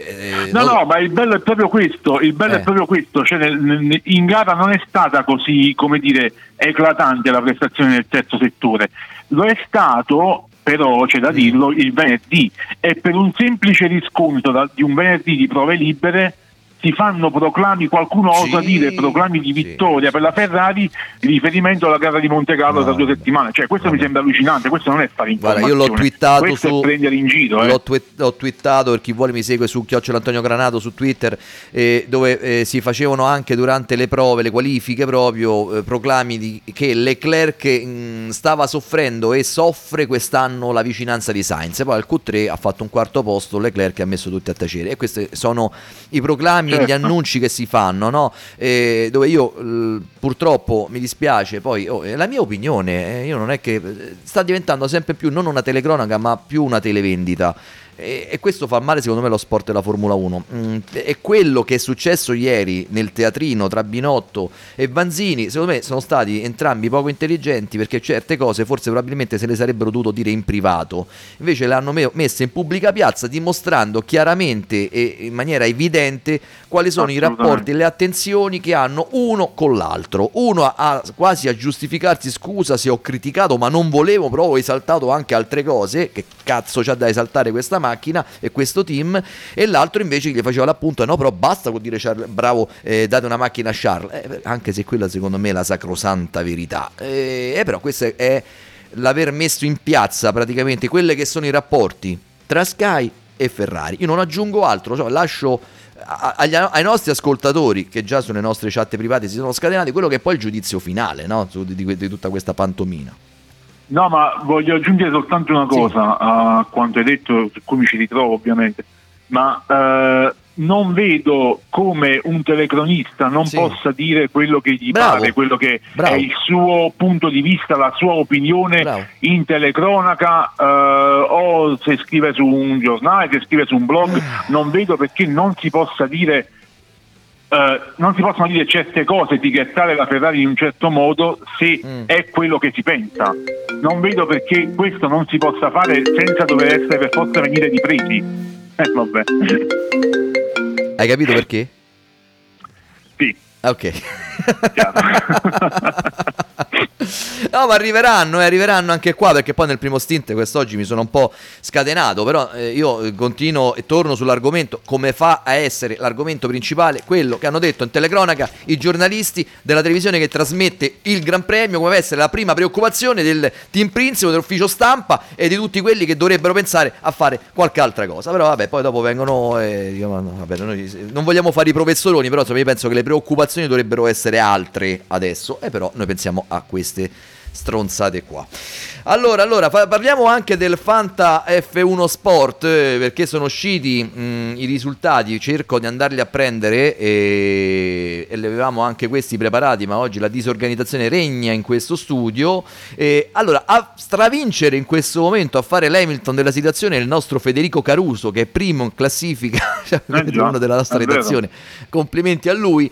[0.06, 2.56] Eh, No, no, ma il bello è proprio questo, il bello Eh.
[2.58, 7.90] è proprio questo, cioè in gara non è stata così, come dire, eclatante la prestazione
[7.90, 8.90] nel terzo settore,
[9.28, 11.22] lo è stato però c'è Mm.
[11.22, 12.50] da dirlo il venerdì
[12.80, 16.34] e per un semplice riscontro da- di un venerdì di prove libere
[16.86, 20.12] si fanno proclami, qualcuno osa dire proclami di vittoria.
[20.12, 20.82] Per la Ferrari
[21.20, 24.68] in riferimento alla gara di Monte Carlo tra due settimane, cioè questo mi sembra allucinante,
[24.68, 27.62] questo non è fare Guarda, informazione, io l'ho twittato questo su è prendere in giro,
[27.62, 27.66] eh.
[27.66, 31.36] L'ho, twi- l'ho twittato per chi vuole mi segue su Chiocciola Antonio Granato su Twitter
[31.72, 36.62] eh, dove eh, si facevano anche durante le prove, le qualifiche proprio eh, proclami di,
[36.72, 41.82] che Leclerc mh, stava soffrendo e soffre quest'anno la vicinanza di Sainz.
[41.82, 44.90] Poi al Q3 ha fatto un quarto posto, Leclerc ha messo tutti a tacere.
[44.90, 45.72] E questi sono
[46.10, 47.06] i proclami e gli Certo.
[47.06, 48.32] annunci che si fanno, no?
[48.56, 53.50] Eh, dove io l- purtroppo mi dispiace, poi oh, la mia opinione, eh, io non
[53.50, 53.82] è che eh,
[54.22, 57.54] sta diventando sempre più non una telecronaca ma più una televendita.
[57.96, 60.44] E, e questo fa male secondo me lo sport della Formula 1.
[60.52, 65.82] Mm, e quello che è successo ieri nel teatrino tra Binotto e Vanzini, secondo me
[65.82, 70.30] sono stati entrambi poco intelligenti perché certe cose forse probabilmente se le sarebbero dovuto dire
[70.30, 71.06] in privato.
[71.38, 76.38] Invece le hanno me- messe in pubblica piazza dimostrando chiaramente e in maniera evidente
[76.68, 80.30] quali sono i rapporti e le attenzioni che hanno uno con l'altro.
[80.34, 84.58] Uno ha, ha quasi a giustificarsi, scusa se ho criticato, ma non volevo, però ho
[84.58, 86.10] esaltato anche altre cose.
[86.12, 87.85] Che cazzo c'ha da esaltare questa macchina
[88.40, 89.22] e questo team?
[89.54, 93.26] E l'altro invece gli faceva l'appunto: no, però basta con dire Charles, bravo, eh, date
[93.26, 94.12] una macchina a Charles.
[94.12, 96.90] Eh, anche se quella secondo me è la sacrosanta verità.
[96.98, 98.42] Eh, eh, però questo è,
[98.90, 103.96] l'aver messo in piazza praticamente quelli che sono i rapporti tra Sky e Ferrari.
[104.00, 105.60] Io non aggiungo altro, cioè lascio
[106.06, 110.16] agli- ai nostri ascoltatori che già sulle nostre chat private si sono scatenati quello che
[110.16, 111.48] è poi il giudizio finale no?
[111.50, 113.14] Di, di- di tutta questa pantomina.
[113.88, 117.96] No, ma voglio aggiungere soltanto una cosa a quanto hai detto, su cui mi ci
[117.96, 118.84] ritrovo ovviamente,
[119.28, 125.18] ma eh, non vedo come un telecronista non possa dire quello che gli Bravo.
[125.18, 126.14] pare, quello che Bravo.
[126.14, 132.32] è il suo punto di vista, la sua opinione in telecronaca eh, o se scrive
[132.32, 136.48] su un giornale, se scrive su un blog, non vedo perché non si possa dire
[137.48, 141.80] eh, non si possono dire certe cose, etichettare la Ferrari in un certo modo se
[142.06, 143.32] è quello che si pensa.
[143.80, 148.16] Non vedo perché questo non si possa fare senza dover essere per forza venire ripresi.
[148.76, 149.22] Eh, vabbè.
[150.96, 151.68] Hai capito perché?
[153.16, 153.36] Sì.
[153.60, 153.92] Ok.
[157.50, 161.02] No, ma arriveranno, eh, arriveranno anche qua perché poi nel primo stint quest'oggi mi sono
[161.02, 165.96] un po' scatenato, però eh, io eh, continuo e torno sull'argomento come fa a essere
[165.98, 171.22] l'argomento principale, quello che hanno detto in telecronaca i giornalisti della televisione che trasmette il
[171.22, 175.54] Gran Premio, come deve essere la prima preoccupazione del team principal, dell'ufficio stampa e di
[175.54, 178.30] tutti quelli che dovrebbero pensare a fare qualche altra cosa.
[178.30, 182.28] Però vabbè, poi dopo vengono e dicono, "No, vabbè, noi non vogliamo fare i professoroni,
[182.28, 186.44] però insomma io penso che le preoccupazioni dovrebbero essere altre adesso e però noi pensiamo
[186.48, 186.62] a
[186.96, 187.10] queste
[187.56, 188.46] stronzate qua.
[189.04, 194.66] Allora, allora fa- parliamo anche del Fanta F1 Sport eh, perché sono usciti mh, i
[194.66, 200.18] risultati, cerco di andarli a prendere e, e li avevamo anche questi preparati, ma oggi
[200.18, 202.62] la disorganizzazione regna in questo studio.
[202.94, 207.38] E, allora, a stravincere in questo momento, a fare l'Hamilton della situazione è il nostro
[207.38, 211.48] Federico Caruso che è primo in classifica, cioè, già, uno della nostra redazione.
[211.88, 212.90] Complimenti a lui.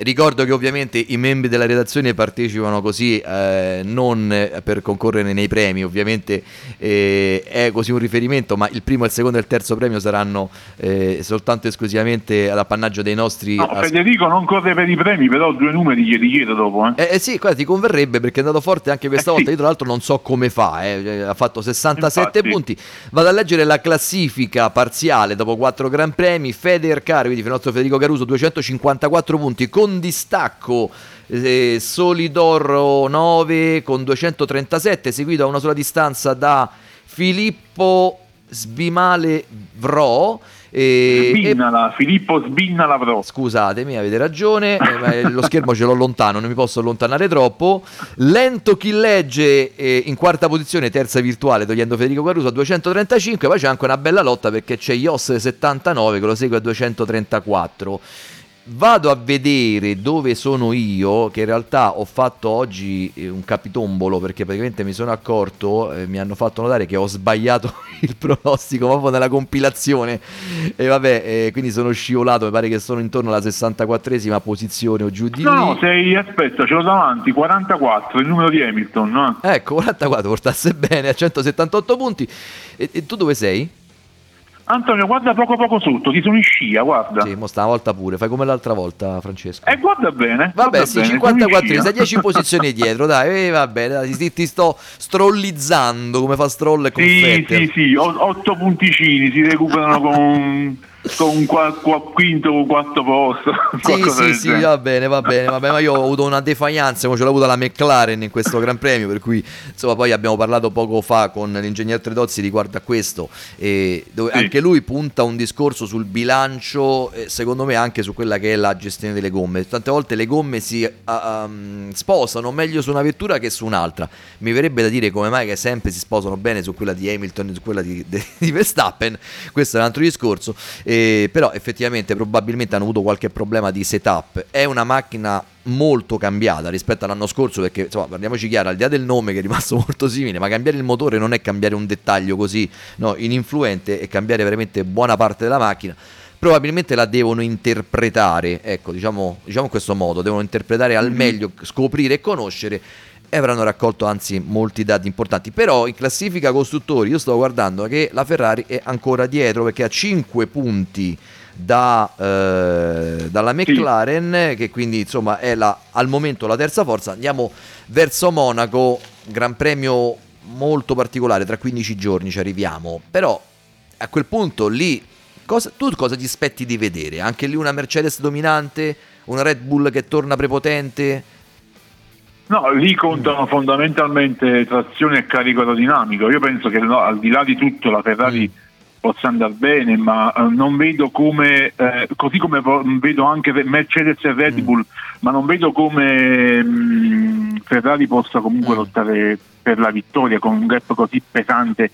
[0.00, 5.48] Ricordo che ovviamente i membri della redazione partecipano così eh, non eh, per concorrere nei
[5.48, 6.40] premi, ovviamente
[6.78, 10.50] eh, è così un riferimento, ma il primo, il secondo e il terzo premio saranno
[10.76, 13.56] eh, soltanto esclusivamente all'appannaggio dei nostri...
[13.56, 16.86] No, as- Federico non corre per i premi, però due numeri glieli chiedo dopo.
[16.86, 17.02] Eh.
[17.02, 19.50] eh, eh sì, guarda, ti converrebbe perché è andato forte anche questa volta.
[19.50, 20.78] Io, tra l'altro, non so come fa.
[20.78, 22.48] Ha fatto 67 Infatti.
[22.48, 22.76] punti.
[23.10, 26.52] Vado a leggere la classifica parziale dopo 4 Gran Premi.
[26.52, 30.90] Feder Caro, quindi il nostro Federico Caruso, 254 punti con distacco.
[31.28, 36.70] eh, Solidorro 9 con 237, seguito a una sola distanza da
[37.04, 38.18] Filippo
[38.48, 39.44] Sbimale
[39.78, 40.40] Vro.
[40.70, 43.22] E, e- Sbinnala, Filippo Sbinnala Pro.
[43.22, 47.82] Scusatemi, avete ragione, eh, ma lo schermo ce l'ho lontano, non mi posso allontanare troppo.
[48.16, 53.58] Lento chi legge eh, in quarta posizione, terza virtuale, togliendo Federico Caruso a 235, poi
[53.58, 58.00] c'è anche una bella lotta perché c'è Ios 79 che lo segue a 234.
[58.70, 64.18] Vado a vedere dove sono io, che in realtà ho fatto oggi eh, un capitombolo
[64.18, 68.86] perché praticamente mi sono accorto, eh, mi hanno fatto notare che ho sbagliato il pronostico
[68.86, 70.20] proprio nella compilazione
[70.76, 75.10] e vabbè, eh, quindi sono scivolato, mi pare che sono intorno alla 64esima posizione o
[75.10, 75.56] giù di No, lì.
[75.56, 79.38] no, sei, aspetta, ce l'ho davanti, 44, il numero di Hamilton, no?
[79.40, 82.28] Ecco, 44, portasse bene a 178 punti.
[82.76, 83.66] E, e tu dove sei?
[84.70, 87.22] Antonio, guarda poco poco sotto, ti sono in scia, guarda.
[87.22, 89.64] Sì, mo stavolta pure, fai come l'altra volta, Francesco.
[89.66, 90.52] E guarda bene.
[90.54, 91.92] Vabbè, guarda sì, bene, 54 sono in sei scia.
[91.92, 96.92] 10 posizioni dietro, dai, eh, vabbè, dai, ti, ti sto strollizzando come fa stroll e
[96.94, 97.54] Sì, confetti.
[97.66, 100.78] sì, sì, o- otto punticini si recuperano con,
[101.16, 103.52] con un qua- qua- quinto o quarto posto.
[103.88, 104.62] Sì, sì, sì, genere.
[104.66, 107.30] va bene, va bene, va bene, ma io ho avuto una defiance come ce l'ha
[107.30, 111.30] avuta la McLaren in questo Gran Premio, per cui insomma poi abbiamo parlato poco fa
[111.30, 114.38] con l'ingegner Tredozzi riguardo a questo, e dove Sì.
[114.38, 118.56] anche lui punta un discorso sul bilancio, e secondo me anche su quella che è
[118.56, 119.66] la gestione delle gomme.
[119.68, 124.08] Tante volte le gomme si um, sposano meglio su una vettura che su un'altra.
[124.38, 127.48] Mi verrebbe da dire come mai che sempre si sposano bene su quella di Hamilton
[127.50, 129.18] e su quella di, di- di Verstappen,
[129.52, 130.54] questo è un altro discorso,
[131.32, 134.46] però effettivamente probabilmente hanno avuto qualche problema di setup.
[134.50, 138.88] È una macchina molto cambiata rispetto all'anno scorso perché insomma parliamoci chiaro al di là
[138.88, 141.84] del nome che è rimasto molto simile ma cambiare il motore non è cambiare un
[141.84, 145.94] dettaglio così no, ininfluente è cambiare veramente buona parte della macchina
[146.38, 152.14] probabilmente la devono interpretare ecco diciamo, diciamo in questo modo devono interpretare al meglio scoprire
[152.14, 152.80] e conoscere
[153.28, 155.50] e avranno raccolto anzi molti dati importanti.
[155.50, 159.88] Però in classifica costruttori io sto guardando che la Ferrari è ancora dietro perché ha
[159.88, 161.16] 5 punti
[161.52, 167.12] da, eh, dalla McLaren che quindi insomma è la, al momento la terza forza.
[167.12, 167.50] Andiamo
[167.86, 170.16] verso Monaco gran premio
[170.54, 173.00] molto particolare tra 15 giorni ci arriviamo.
[173.10, 173.40] Però
[173.98, 175.04] a quel punto lì
[175.44, 177.20] cosa, tu cosa ti aspetti di vedere?
[177.20, 178.96] Anche lì una Mercedes dominante
[179.28, 181.22] una Red Bull che torna prepotente
[182.48, 186.30] No, lì contano fondamentalmente trazione e carico aerodinamico.
[186.30, 188.50] Io penso che no, al di là di tutto la Ferrari
[189.00, 192.60] possa andare bene, ma eh, non vedo come, eh, così come
[193.00, 194.84] vedo anche Mercedes e Red Bull,
[195.20, 200.94] ma non vedo come mh, Ferrari possa comunque lottare per la vittoria con un gap
[200.94, 201.90] così pesante.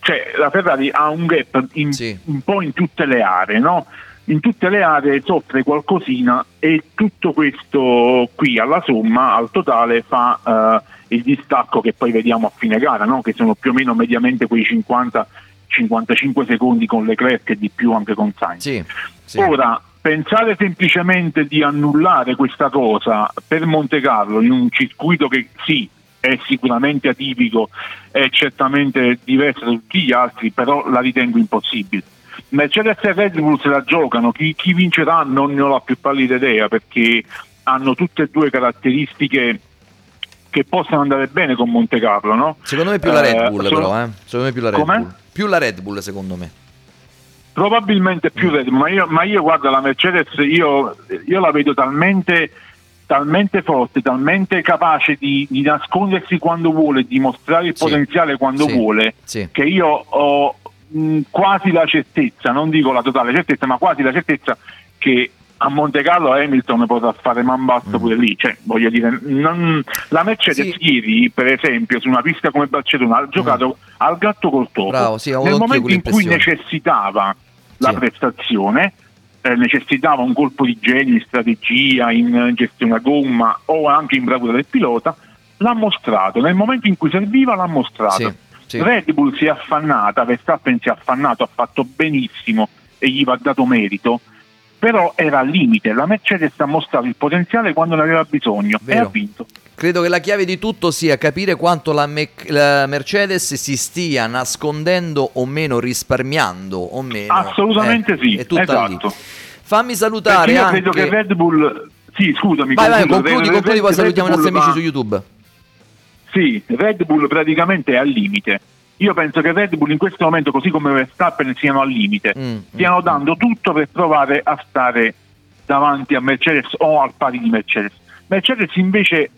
[0.00, 1.92] Cioè, la Ferrari ha un gap in-
[2.24, 3.86] un po' in tutte le aree, no?
[4.26, 10.40] In tutte le aree soffre qualcosina e tutto questo qui alla somma, al totale, fa
[11.08, 13.20] eh, il distacco che poi vediamo a fine gara, no?
[13.20, 18.14] che sono più o meno mediamente quei 50-55 secondi con Leclerc e di più anche
[18.14, 18.62] con Sainz.
[19.36, 25.88] Ora, pensare semplicemente di annullare questa cosa per Monte Carlo in un circuito che sì,
[26.20, 27.68] è sicuramente atipico,
[28.10, 32.02] è certamente diverso da tutti gli altri, però la ritengo impossibile.
[32.50, 35.98] Mercedes e Red Bull se la giocano, chi, chi vincerà non ne ho la più
[36.00, 37.22] pallida idea perché
[37.64, 39.60] hanno tutte e due caratteristiche
[40.50, 42.56] che possono andare bene con Monte Carlo, no?
[42.62, 44.08] secondo me più la Red Eh, Bull sono- però eh?
[44.24, 44.98] secondo me più la Red Com'è?
[44.98, 46.50] Bull più la Red Bull secondo me
[47.52, 51.72] Probabilmente più Red Bull, ma io, ma io guarda la Mercedes, io, io la vedo
[51.72, 52.50] talmente,
[53.06, 58.66] talmente forte, talmente capace di, di nascondersi quando vuole, di mostrare il Sì, potenziale quando
[58.66, 59.48] sì, vuole, sì.
[59.52, 60.56] che io ho
[60.88, 64.56] mh, quasi la certezza, non dico la totale certezza, ma quasi la certezza
[64.98, 67.64] che a Monte Carlo Hamilton potrà fare man Mm.
[67.66, 72.50] basso pure lì, cioè, voglio dire, non- la Mercedes ieri, per esempio, su una pista
[72.50, 74.88] come Barcellona ha giocato al gatto col topo.
[74.88, 74.90] Mm.
[74.90, 77.34] Bravo, sì, Nel momento in cui necessitava
[77.78, 77.94] la Sì.
[77.96, 78.92] prestazione,
[79.40, 84.16] eh, necessitava un colpo di genio in strategia, in eh, gestione a gomma o anche
[84.16, 85.14] in bravura del pilota,
[85.58, 86.40] l'ha mostrato.
[86.40, 88.16] Nel momento in cui serviva l'ha mostrato.
[88.28, 88.32] Sì,
[88.78, 88.82] sì.
[88.82, 92.68] Red Bull si è affannata, Verstappen si è affannato, ha fatto benissimo
[92.98, 94.20] e gli va dato merito,
[94.78, 95.92] però era al limite.
[95.92, 99.06] La Mercedes ha mostrato il potenziale quando ne aveva bisogno e Vero.
[99.06, 99.46] ha vinto.
[99.74, 104.26] Credo che la chiave di tutto sia capire quanto la, Mec- la Mercedes si stia
[104.28, 107.32] nascondendo o meno, risparmiando o meno.
[107.32, 109.08] Assolutamente Eh, sì, È tutta esatto.
[109.08, 109.14] lì.
[109.62, 110.80] Fammi salutare Perché io anche...
[110.80, 111.88] credo che Red Bull...
[112.16, 112.74] Sì, scusami.
[112.74, 115.22] Vai, vai, concludi, concludi, poi salutiamo i nostri amici va- su YouTube.
[116.34, 118.60] Sì, Red Bull praticamente è al limite.
[118.96, 122.34] Io penso che Red Bull in questo momento, così come Verstappen, siano al limite.
[122.36, 125.14] Mm, Stiano dando tutto per provare a stare
[125.64, 127.92] davanti a Mercedes o al pari di Mercedes.
[128.26, 129.30] Mercedes invece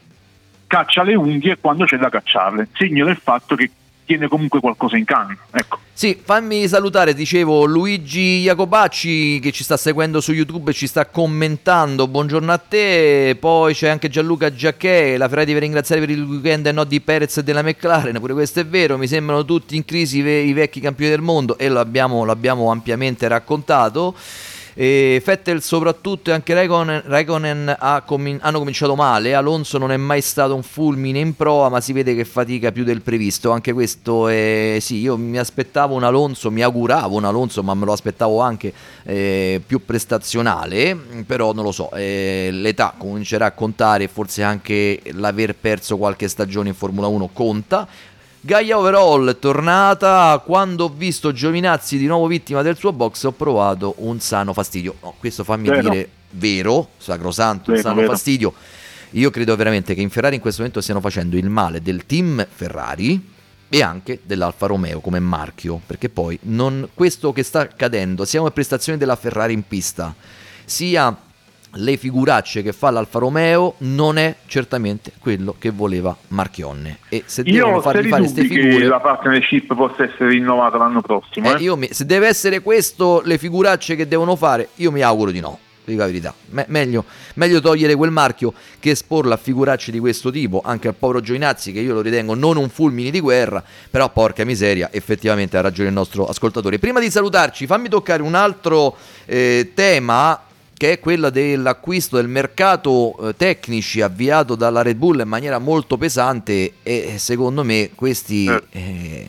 [0.66, 3.70] caccia le unghie quando c'è da cacciarle, segno del fatto che
[4.06, 5.36] tiene comunque qualcosa in canna.
[5.50, 5.80] Ecco.
[5.92, 11.06] Sì, fammi salutare, dicevo, Luigi Jacobacci che ci sta seguendo su YouTube e ci sta
[11.06, 12.06] commentando.
[12.06, 13.36] Buongiorno a te.
[13.40, 17.00] Poi c'è anche Gianluca Giacchè, la Ferrari per ringraziare per il weekend e no di
[17.00, 18.18] Perez e della McLaren.
[18.20, 21.22] Pure questo è vero, mi sembrano tutti in crisi i ve- i vecchi campioni del
[21.22, 24.14] mondo e lo abbiamo, l'abbiamo ampiamente raccontato.
[24.78, 29.32] E Vettel soprattutto e anche Raikkonen, Raikkonen ha comin- hanno cominciato male.
[29.32, 32.84] Alonso non è mai stato un fulmine in prova, ma si vede che fatica più
[32.84, 33.52] del previsto.
[33.52, 37.86] Anche questo è sì, io mi aspettavo un Alonso, mi auguravo un Alonso, ma me
[37.86, 38.70] lo aspettavo anche
[39.04, 40.94] eh, più prestazionale.
[41.24, 46.28] Però non lo so, eh, l'età comincerà a contare e forse anche l'aver perso qualche
[46.28, 47.88] stagione in Formula 1 conta.
[48.46, 50.40] Gaia Overall è tornata.
[50.46, 54.94] Quando ho visto Giovinazzi di nuovo vittima del suo box, ho provato un sano fastidio.
[55.02, 55.90] No, questo fammi Vero.
[55.90, 58.12] dire vero, sacrosanto, un Vero, sano vero.
[58.12, 58.54] fastidio.
[59.10, 62.46] Io credo veramente che in Ferrari in questo momento stiano facendo il male del team
[62.48, 63.32] Ferrari
[63.68, 68.52] e anche dell'Alfa Romeo come marchio, perché poi non, questo che sta accadendo, sia come
[68.52, 70.14] prestazioni della Ferrari in pista,
[70.64, 71.16] sia
[71.76, 76.98] le figuracce che fa l'Alfa Romeo, non è certamente quello che voleva Marchionne.
[77.08, 78.76] E se devono Io ho fargli fare queste figure...
[78.76, 81.54] che la partnership possa essere rinnovata l'anno prossimo.
[81.54, 81.76] Eh, eh.
[81.76, 85.58] mi- se deve essere questo le figuracce che devono fare, io mi auguro di no.
[85.84, 87.04] Dico la verità, Me- meglio,
[87.34, 91.70] meglio togliere quel marchio che esporla a figuracce di questo tipo, anche al povero Giovinazzi,
[91.70, 95.88] che io lo ritengo non un fulmine di guerra, però porca miseria, effettivamente ha ragione
[95.88, 96.80] il nostro ascoltatore.
[96.80, 98.96] Prima di salutarci, fammi toccare un altro
[99.26, 100.45] eh, tema
[100.76, 105.96] che è quella dell'acquisto del mercato eh, tecnici avviato dalla Red Bull in maniera molto
[105.96, 109.26] pesante e secondo me questi eh,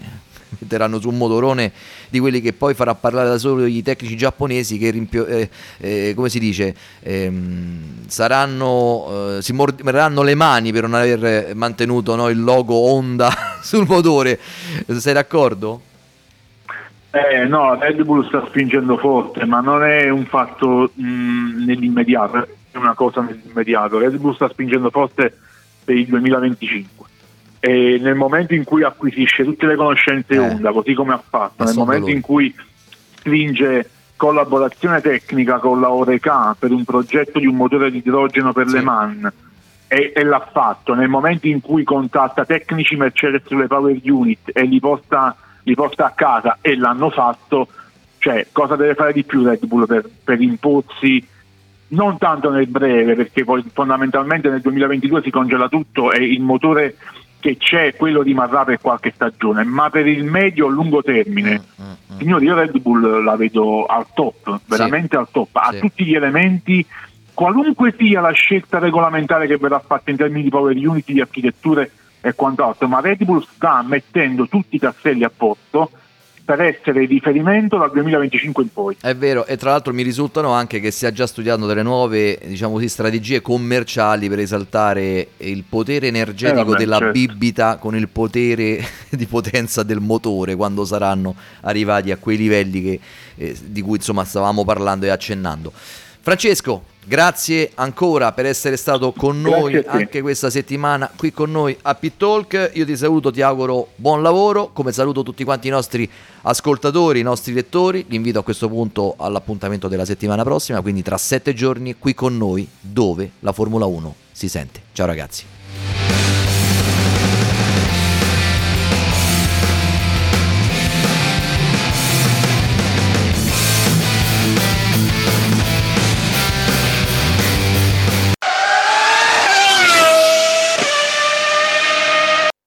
[0.60, 1.72] metteranno su un motorone
[2.10, 6.14] di quelli che poi farà parlare da solo i tecnici giapponesi che rimpio- eh, eh,
[6.16, 12.28] come si dice ehm, saranno eh, si morderanno le mani per non aver mantenuto no,
[12.28, 13.34] il logo Honda
[13.64, 14.38] sul motore
[14.98, 15.87] sei d'accordo?
[17.18, 22.78] Eh, no, Red Bull sta spingendo forte, ma non è un fatto mh, nell'immediato, è
[22.78, 23.98] una cosa nell'immediato.
[23.98, 25.36] Red Bull sta spingendo forte
[25.84, 27.06] per il 2025.
[27.60, 30.38] E nel momento in cui acquisisce tutte le conoscenze Eh.
[30.38, 32.54] Honda, così come ha fatto, nel momento in cui
[33.16, 38.68] stringe collaborazione tecnica con la Oreca per un progetto di un motore di idrogeno per
[38.68, 39.32] Le Mans
[39.88, 44.64] e, e l'ha fatto nel momento in cui contatta tecnici Mercedes sulle power unit e
[44.64, 45.36] li porta,
[45.68, 47.68] li porta a casa e l'hanno fatto
[48.20, 51.26] cioè cosa deve fare di più Red Bull per, per imporsi
[51.90, 56.96] non tanto nel breve perché poi fondamentalmente nel 2022 si congela tutto e il motore
[57.40, 61.62] che c'è quello rimarrà per qualche stagione ma per il medio lungo termine
[62.18, 65.80] signori io Red Bull la vedo al top veramente al top ha Sì.
[65.80, 66.86] tutti gli elementi
[67.34, 71.92] qualunque sia la scelta regolamentare che verrà fatta in termini di power unity, di architetture
[72.28, 75.92] e quant'altro, ma Red Bull sta mettendo tutti i tasselli a posto
[76.48, 78.96] per essere riferimento dal 2025 in poi.
[79.02, 82.76] È vero, e tra l'altro mi risultano anche che stia già studiando delle nuove, diciamo
[82.76, 87.12] così, strategie commerciali per esaltare il potere energetico Eh, vabbè, della certo.
[87.12, 88.82] bibita con il potere
[89.12, 93.00] di potenza del motore quando saranno arrivati a quei livelli che,
[93.36, 95.74] eh, di cui insomma stavamo parlando e accennando.
[96.28, 101.96] Francesco, grazie ancora per essere stato con noi anche questa settimana qui con noi a
[101.96, 102.72] Pit Talk.
[102.74, 106.10] Io ti saluto, ti auguro buon lavoro, come saluto tutti quanti i nostri
[106.42, 108.04] ascoltatori, i nostri lettori.
[108.10, 112.36] Li invito a questo punto all'appuntamento della settimana prossima, quindi tra sette giorni qui con
[112.36, 114.82] noi dove la Formula 1 si sente.
[114.92, 115.46] Ciao ragazzi.